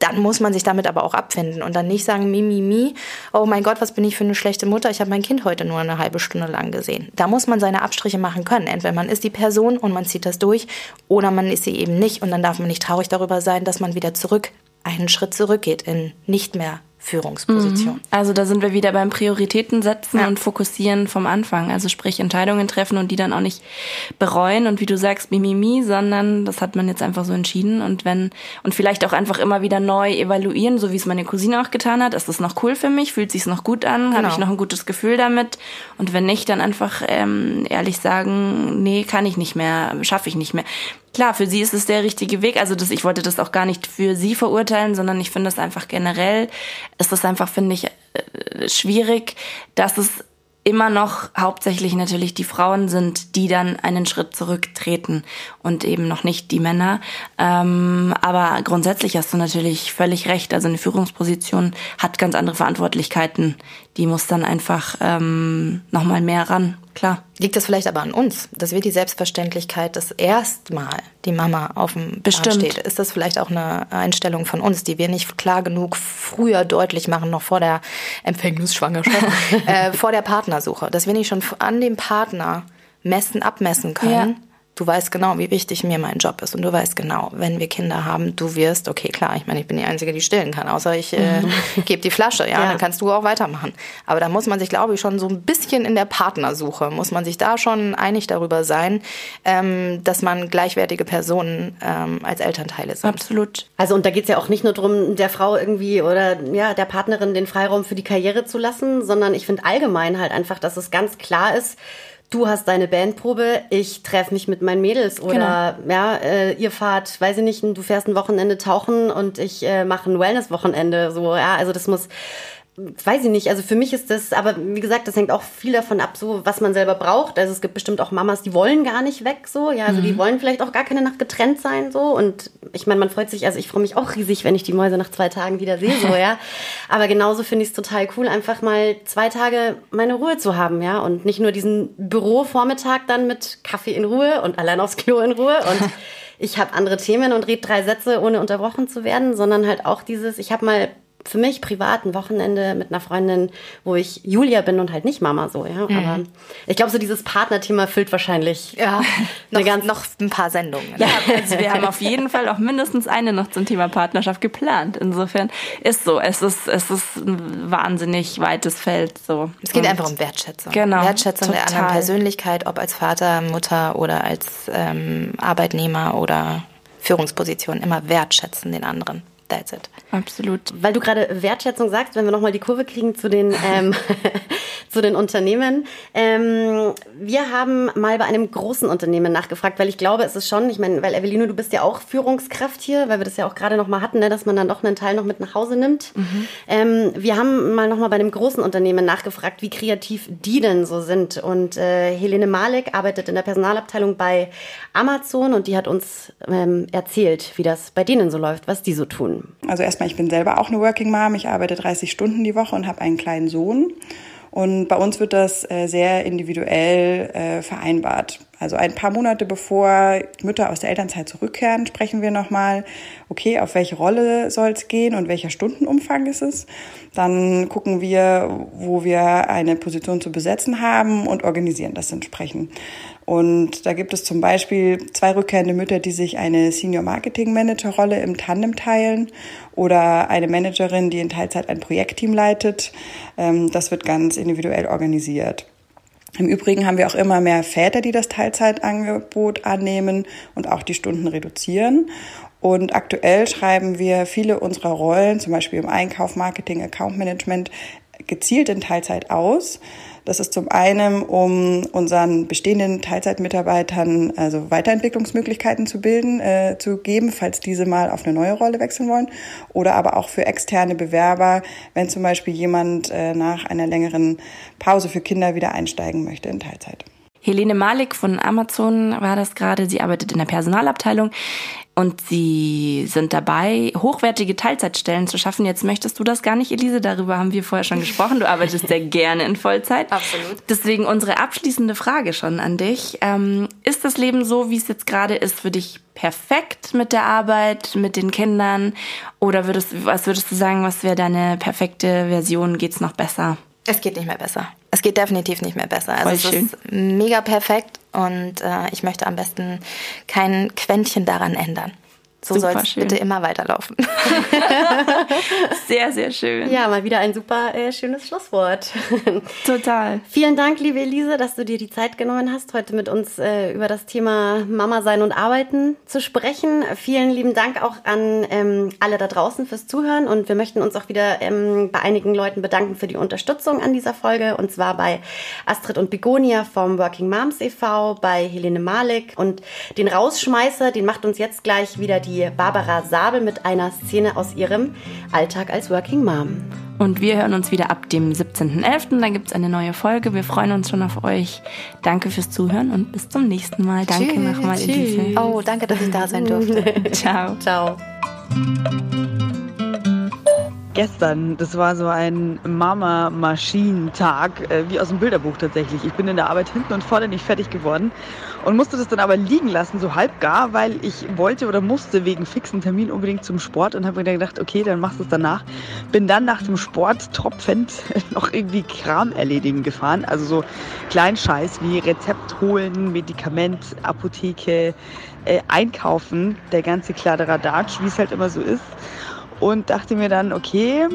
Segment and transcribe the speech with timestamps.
[0.00, 2.94] dann muss man sich damit aber auch abfinden und dann nicht sagen, mi, mi, mi,
[3.32, 5.64] oh mein Gott, was bin ich für eine schlechte Mutter, ich habe mein Kind heute
[5.64, 7.08] nur eine halbe Stunde lang gesehen.
[7.14, 8.66] Da muss man seine Abstriche machen können.
[8.66, 10.66] Entweder man ist die Person und man zieht das durch
[11.06, 13.78] oder man ist sie eben nicht und dann darf man nicht traurig darüber sein, dass
[13.78, 14.50] man wieder zurück,
[14.82, 17.94] einen Schritt zurückgeht in nicht mehr Führungsposition.
[17.94, 18.00] Mhm.
[18.10, 20.28] Also da sind wir wieder beim Prioritäten setzen ja.
[20.28, 21.70] und fokussieren vom Anfang.
[21.70, 23.62] Also sprich Entscheidungen treffen und die dann auch nicht
[24.18, 28.04] bereuen und wie du sagst, mimimi, sondern das hat man jetzt einfach so entschieden und
[28.04, 28.30] wenn
[28.62, 32.02] und vielleicht auch einfach immer wieder neu evaluieren, so wie es meine Cousine auch getan
[32.02, 32.12] hat.
[32.12, 33.14] Ist das noch cool für mich?
[33.14, 34.10] Fühlt sich's noch gut an?
[34.10, 34.16] Genau.
[34.16, 35.58] Habe ich noch ein gutes Gefühl damit?
[35.96, 40.36] Und wenn nicht, dann einfach ähm, ehrlich sagen, nee, kann ich nicht mehr, schaffe ich
[40.36, 40.64] nicht mehr
[41.14, 42.56] klar, für sie ist es der richtige Weg.
[42.56, 45.58] Also das, ich wollte das auch gar nicht für sie verurteilen, sondern ich finde es
[45.58, 46.48] einfach generell,
[46.98, 49.36] ist das einfach, finde ich, äh, schwierig,
[49.74, 50.24] dass es
[50.62, 55.24] immer noch hauptsächlich natürlich die Frauen sind, die dann einen Schritt zurücktreten
[55.62, 57.00] und eben noch nicht die Männer.
[57.38, 60.52] Ähm, aber grundsätzlich hast du natürlich völlig recht.
[60.52, 63.56] Also eine Führungsposition hat ganz andere Verantwortlichkeiten.
[63.96, 67.22] Die muss dann einfach ähm, nochmal mehr ran klar.
[67.38, 71.94] Liegt das vielleicht aber an uns, dass wir die Selbstverständlichkeit, dass erstmal die Mama auf
[71.94, 72.58] dem Bestimmt.
[72.58, 72.78] Plan steht?
[72.78, 77.08] Ist das vielleicht auch eine Einstellung von uns, die wir nicht klar genug früher deutlich
[77.08, 77.80] machen, noch vor der
[78.22, 79.26] Empfängnisschwangerschaft,
[79.66, 82.64] äh, vor der Partnersuche, dass wir nicht schon an dem Partner
[83.02, 84.36] messen, abmessen können?
[84.36, 84.49] Ja
[84.80, 87.68] du weißt genau, wie wichtig mir mein Job ist und du weißt genau, wenn wir
[87.68, 90.68] Kinder haben, du wirst, okay, klar, ich meine, ich bin die Einzige, die stillen kann,
[90.68, 91.52] außer ich äh, mhm.
[91.84, 93.74] gebe die Flasche, ja, ja, dann kannst du auch weitermachen.
[94.06, 97.10] Aber da muss man sich, glaube ich, schon so ein bisschen in der Partnersuche, muss
[97.10, 99.02] man sich da schon einig darüber sein,
[99.44, 103.10] ähm, dass man gleichwertige Personen ähm, als Elternteile sind.
[103.10, 103.66] Absolut.
[103.76, 106.72] Also und da geht es ja auch nicht nur darum, der Frau irgendwie oder ja,
[106.72, 110.58] der Partnerin den Freiraum für die Karriere zu lassen, sondern ich finde allgemein halt einfach,
[110.58, 111.76] dass es ganz klar ist,
[112.30, 115.92] du hast deine Bandprobe, ich treffe mich mit meinen Mädels oder genau.
[115.92, 119.84] ja, äh, ihr fahrt, weiß ich nicht, du fährst ein Wochenende tauchen und ich äh,
[119.84, 121.10] mache ein Wellness-Wochenende.
[121.10, 122.08] So, ja, also das muss
[123.04, 125.72] weiß ich nicht, also für mich ist das, aber wie gesagt, das hängt auch viel
[125.72, 127.38] davon ab, so was man selber braucht.
[127.38, 130.04] Also es gibt bestimmt auch Mamas, die wollen gar nicht weg, so, ja, also mhm.
[130.04, 132.00] die wollen vielleicht auch gar keine Nacht getrennt sein, so.
[132.00, 134.72] Und ich meine, man freut sich, also ich freue mich auch riesig, wenn ich die
[134.72, 136.38] Mäuse nach zwei Tagen wieder sehe, so, ja.
[136.88, 140.80] Aber genauso finde ich es total cool, einfach mal zwei Tage meine Ruhe zu haben,
[140.80, 141.00] ja.
[141.00, 145.32] Und nicht nur diesen Bürovormittag dann mit Kaffee in Ruhe und allein aufs Klo in
[145.32, 145.90] Ruhe und
[146.38, 150.02] ich habe andere Themen und rede drei Sätze, ohne unterbrochen zu werden, sondern halt auch
[150.02, 150.88] dieses, ich habe mal
[151.26, 153.50] für mich privat ein Wochenende mit einer Freundin,
[153.84, 155.86] wo ich Julia bin und halt nicht Mama so, ja.
[155.86, 155.96] Mhm.
[155.96, 156.20] Aber
[156.66, 159.02] ich glaube, so dieses Partnerthema füllt wahrscheinlich ja,
[159.50, 160.94] noch, ganz noch ein paar Sendungen.
[160.96, 164.96] Ja, also wir haben auf jeden Fall auch mindestens eine noch zum Thema Partnerschaft geplant.
[164.96, 165.50] Insofern
[165.82, 169.50] ist so, es ist, es ist ein wahnsinnig weites Feld so.
[169.62, 170.72] Es geht und einfach um Wertschätzung.
[170.72, 171.02] Genau.
[171.02, 171.66] Wertschätzung total.
[171.66, 176.64] der anderen Persönlichkeit, ob als Vater, Mutter oder als ähm, Arbeitnehmer oder
[177.00, 179.22] Führungsposition, immer wertschätzen den anderen.
[179.50, 179.90] That's it.
[180.12, 180.60] Absolut.
[180.80, 183.92] Weil du gerade Wertschätzung sagst, wenn wir nochmal die Kurve kriegen zu den, ähm,
[184.88, 185.86] zu den Unternehmen.
[186.14, 190.70] Ähm, wir haben mal bei einem großen Unternehmen nachgefragt, weil ich glaube, es ist schon,
[190.70, 193.56] ich meine, weil Evelino, du bist ja auch Führungskraft hier, weil wir das ja auch
[193.56, 196.12] gerade nochmal hatten, ne, dass man dann doch einen Teil noch mit nach Hause nimmt.
[196.16, 196.48] Mhm.
[196.68, 201.00] Ähm, wir haben mal nochmal bei einem großen Unternehmen nachgefragt, wie kreativ die denn so
[201.00, 201.38] sind.
[201.38, 204.50] Und äh, Helene Malek arbeitet in der Personalabteilung bei
[204.92, 208.94] Amazon und die hat uns ähm, erzählt, wie das bei denen so läuft, was die
[208.94, 209.39] so tun.
[209.66, 211.34] Also erstmal, ich bin selber auch eine Working Mom.
[211.34, 213.92] Ich arbeite 30 Stunden die Woche und habe einen kleinen Sohn.
[214.50, 218.40] Und bei uns wird das äh, sehr individuell äh, vereinbart.
[218.60, 222.84] Also ein paar Monate bevor Mütter aus der Elternzeit zurückkehren, sprechen wir nochmal,
[223.30, 226.66] okay, auf welche Rolle soll es gehen und welcher Stundenumfang ist es.
[227.14, 232.70] Dann gucken wir, wo wir eine Position zu besetzen haben und organisieren das entsprechend.
[233.24, 237.90] Und da gibt es zum Beispiel zwei rückkehrende Mütter, die sich eine Senior Marketing Manager
[237.90, 239.30] Rolle im Tandem teilen
[239.74, 242.92] oder eine Managerin, die in Teilzeit ein Projektteam leitet.
[243.36, 245.66] Ähm, das wird ganz individuell organisiert.
[246.38, 250.94] Im Übrigen haben wir auch immer mehr Väter, die das Teilzeitangebot annehmen und auch die
[250.94, 252.10] Stunden reduzieren.
[252.60, 257.70] Und aktuell schreiben wir viele unserer Rollen, zum Beispiel im Einkauf, Marketing, Account Management,
[258.26, 259.80] gezielt in Teilzeit aus.
[260.30, 267.32] Das ist zum einen, um unseren bestehenden Teilzeitmitarbeitern also Weiterentwicklungsmöglichkeiten zu bilden, äh, zu geben,
[267.32, 269.28] falls diese mal auf eine neue Rolle wechseln wollen.
[269.72, 271.62] Oder aber auch für externe Bewerber,
[271.94, 274.38] wenn zum Beispiel jemand äh, nach einer längeren
[274.78, 277.04] Pause für Kinder wieder einsteigen möchte in Teilzeit.
[277.40, 279.90] Helene Malik von Amazon war das gerade.
[279.90, 281.32] Sie arbeitet in der Personalabteilung
[282.00, 285.66] und sie sind dabei, hochwertige Teilzeitstellen zu schaffen.
[285.66, 287.02] Jetzt möchtest du das gar nicht, Elise.
[287.02, 288.40] Darüber haben wir vorher schon gesprochen.
[288.40, 290.10] Du arbeitest sehr gerne in Vollzeit.
[290.10, 290.56] Absolut.
[290.70, 293.18] Deswegen unsere abschließende Frage schon an dich.
[293.20, 297.24] Ähm, ist das Leben so, wie es jetzt gerade ist, für dich perfekt mit der
[297.24, 298.94] Arbeit, mit den Kindern?
[299.38, 302.78] Oder würdest, was würdest du sagen, was wäre deine perfekte Version?
[302.78, 303.58] Geht's noch besser?
[303.86, 304.68] Es geht nicht mehr besser.
[304.90, 306.14] Es geht definitiv nicht mehr besser.
[306.14, 309.80] Also es ist mega perfekt und äh, ich möchte am besten
[310.26, 311.92] kein Quäntchen daran ändern.
[312.42, 313.96] So soll es bitte immer weiterlaufen.
[315.88, 316.70] sehr, sehr schön.
[316.70, 318.90] Ja, mal wieder ein super äh, schönes Schlusswort.
[319.66, 320.20] Total.
[320.28, 323.72] Vielen Dank, liebe Elise, dass du dir die Zeit genommen hast, heute mit uns äh,
[323.72, 326.82] über das Thema Mama sein und arbeiten zu sprechen.
[326.96, 330.96] Vielen lieben Dank auch an ähm, alle da draußen fürs Zuhören und wir möchten uns
[330.96, 334.96] auch wieder ähm, bei einigen Leuten bedanken für die Unterstützung an dieser Folge und zwar
[334.96, 335.20] bei
[335.66, 339.60] Astrid und Begonia vom Working Moms e.V., bei Helene Malik und
[339.98, 344.36] den Rausschmeißer, den macht uns jetzt gleich wieder die die Barbara Sabel mit einer Szene
[344.36, 344.94] aus ihrem
[345.32, 346.64] Alltag als Working Mom.
[346.98, 349.20] Und wir hören uns wieder ab dem 17.11.
[349.20, 350.34] Da gibt es eine neue Folge.
[350.34, 351.62] Wir freuen uns schon auf euch.
[352.02, 354.04] Danke fürs Zuhören und bis zum nächsten Mal.
[354.04, 355.40] Danke nochmal, Elise.
[355.40, 356.94] Oh, danke, dass ich da sein durfte.
[357.12, 357.56] Ciao.
[357.56, 357.96] Ciao
[360.92, 361.56] gestern.
[361.56, 366.04] Das war so ein Mama-Maschinen-Tag, äh, wie aus dem Bilderbuch tatsächlich.
[366.04, 368.12] Ich bin in der Arbeit hinten und vorne nicht fertig geworden
[368.62, 372.24] und musste das dann aber liegen lassen, so halb gar, weil ich wollte oder musste
[372.24, 375.28] wegen fixen Termin unbedingt zum Sport und habe mir gedacht, okay, dann machst du es
[375.28, 375.64] danach.
[376.12, 377.92] Bin dann nach dem Sport tropfend
[378.30, 380.24] noch irgendwie Kram erledigen gefahren.
[380.24, 380.64] Also so
[381.08, 384.94] Kleinscheiß wie Rezept holen, Medikament, Apotheke,
[385.44, 388.82] äh, einkaufen, der ganze Kladderadatsch, wie es halt immer so ist
[389.60, 391.06] und dachte mir dann, okay,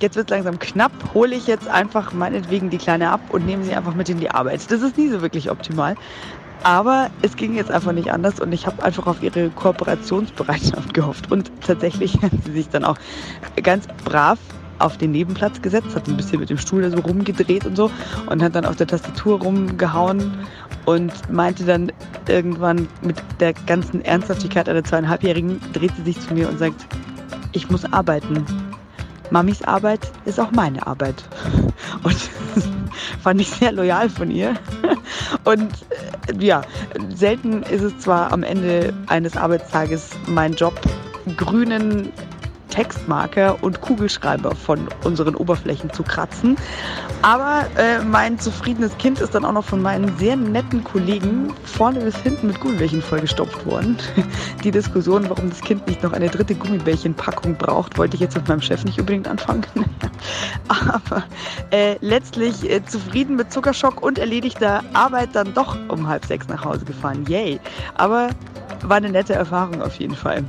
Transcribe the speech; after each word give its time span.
jetzt 0.00 0.16
wird 0.16 0.30
es 0.30 0.36
langsam 0.36 0.58
knapp, 0.58 0.92
hole 1.14 1.34
ich 1.34 1.46
jetzt 1.46 1.68
einfach 1.68 2.12
meinetwegen 2.12 2.68
die 2.68 2.78
Kleine 2.78 3.10
ab 3.10 3.20
und 3.30 3.46
nehme 3.46 3.62
sie 3.62 3.74
einfach 3.74 3.94
mit 3.94 4.08
in 4.08 4.18
die 4.18 4.30
Arbeit. 4.30 4.70
Das 4.70 4.82
ist 4.82 4.98
nie 4.98 5.08
so 5.08 5.22
wirklich 5.22 5.50
optimal. 5.50 5.94
Aber 6.64 7.10
es 7.22 7.36
ging 7.36 7.54
jetzt 7.54 7.70
einfach 7.70 7.92
nicht 7.92 8.12
anders 8.12 8.40
und 8.40 8.52
ich 8.52 8.66
habe 8.66 8.82
einfach 8.82 9.06
auf 9.06 9.22
ihre 9.22 9.50
Kooperationsbereitschaft 9.50 10.94
gehofft. 10.94 11.30
Und 11.30 11.50
tatsächlich 11.60 12.20
hat 12.22 12.32
sie 12.44 12.52
sich 12.52 12.68
dann 12.68 12.84
auch 12.84 12.96
ganz 13.62 13.86
brav 14.04 14.38
auf 14.78 14.96
den 14.98 15.12
Nebenplatz 15.12 15.62
gesetzt, 15.62 15.94
hat 15.94 16.08
ein 16.08 16.16
bisschen 16.16 16.40
mit 16.40 16.50
dem 16.50 16.58
Stuhl 16.58 16.88
so 16.90 16.98
rumgedreht 16.98 17.66
und 17.66 17.76
so 17.76 17.90
und 18.26 18.42
hat 18.42 18.54
dann 18.54 18.64
auf 18.64 18.76
der 18.76 18.86
Tastatur 18.86 19.40
rumgehauen 19.40 20.32
und 20.86 21.12
meinte 21.30 21.64
dann 21.64 21.92
irgendwann 22.28 22.88
mit 23.00 23.16
der 23.38 23.52
ganzen 23.52 24.04
Ernsthaftigkeit 24.04 24.68
einer 24.68 24.82
zweieinhalbjährigen, 24.82 25.60
dreht 25.72 25.92
sie 25.96 26.02
sich 26.02 26.20
zu 26.20 26.34
mir 26.34 26.48
und 26.48 26.58
sagt, 26.58 26.86
ich 27.52 27.70
muss 27.70 27.84
arbeiten. 27.92 28.44
Mamis 29.32 29.62
Arbeit 29.62 30.12
ist 30.26 30.38
auch 30.38 30.50
meine 30.50 30.86
Arbeit. 30.86 31.24
Und 32.02 32.16
fand 33.22 33.40
ich 33.40 33.48
sehr 33.48 33.72
loyal 33.72 34.10
von 34.10 34.30
ihr. 34.30 34.54
Und 35.44 35.72
äh, 36.28 36.44
ja, 36.44 36.60
selten 37.14 37.62
ist 37.62 37.82
es 37.82 37.98
zwar 37.98 38.30
am 38.30 38.42
Ende 38.42 38.92
eines 39.06 39.36
Arbeitstages 39.36 40.10
mein 40.26 40.52
Job, 40.52 40.78
grünen 41.38 42.12
Textmarker 42.72 43.62
und 43.62 43.82
Kugelschreiber 43.82 44.54
von 44.54 44.88
unseren 45.04 45.34
Oberflächen 45.34 45.92
zu 45.92 46.02
kratzen. 46.02 46.56
Aber 47.20 47.66
äh, 47.76 48.02
mein 48.02 48.38
zufriedenes 48.38 48.96
Kind 48.96 49.20
ist 49.20 49.34
dann 49.34 49.44
auch 49.44 49.52
noch 49.52 49.64
von 49.64 49.82
meinen 49.82 50.16
sehr 50.16 50.36
netten 50.36 50.82
Kollegen 50.82 51.52
vorne 51.64 52.00
bis 52.00 52.16
hinten 52.16 52.46
mit 52.46 52.60
Gummibärchen 52.60 53.02
vollgestopft 53.02 53.66
worden. 53.66 53.98
Die 54.64 54.70
Diskussion, 54.70 55.28
warum 55.28 55.50
das 55.50 55.60
Kind 55.60 55.86
nicht 55.86 56.02
noch 56.02 56.14
eine 56.14 56.28
dritte 56.30 56.54
Gummibärchenpackung 56.54 57.56
braucht, 57.56 57.98
wollte 57.98 58.14
ich 58.14 58.20
jetzt 58.20 58.36
mit 58.36 58.48
meinem 58.48 58.62
Chef 58.62 58.84
nicht 58.84 58.98
unbedingt 58.98 59.28
anfangen. 59.28 59.66
Aber 60.68 61.24
äh, 61.70 61.96
letztlich 62.00 62.68
äh, 62.70 62.82
zufrieden 62.86 63.36
mit 63.36 63.52
Zuckerschock 63.52 64.02
und 64.02 64.18
erledigter 64.18 64.82
Arbeit 64.94 65.28
dann 65.34 65.52
doch 65.52 65.76
um 65.88 66.08
halb 66.08 66.24
sechs 66.24 66.48
nach 66.48 66.64
Hause 66.64 66.86
gefahren. 66.86 67.26
Yay! 67.28 67.60
Aber 67.96 68.30
war 68.84 68.96
eine 68.96 69.10
nette 69.10 69.34
Erfahrung 69.34 69.82
auf 69.82 69.96
jeden 69.96 70.16
Fall. 70.16 70.42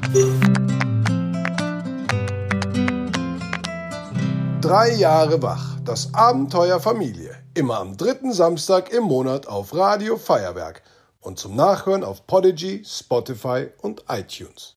Drei 4.63 4.93
Jahre 4.93 5.41
wach. 5.41 5.75
Das 5.83 6.13
Abenteuer 6.13 6.79
Familie. 6.79 7.35
Immer 7.53 7.79
am 7.79 7.97
dritten 7.97 8.31
Samstag 8.31 8.93
im 8.93 9.03
Monat 9.03 9.45
auf 9.45 9.75
Radio 9.75 10.15
Feuerwerk 10.15 10.83
und 11.19 11.37
zum 11.37 11.57
Nachhören 11.57 12.05
auf 12.05 12.25
Podigy, 12.27 12.81
Spotify 12.85 13.67
und 13.81 14.05
iTunes. 14.07 14.71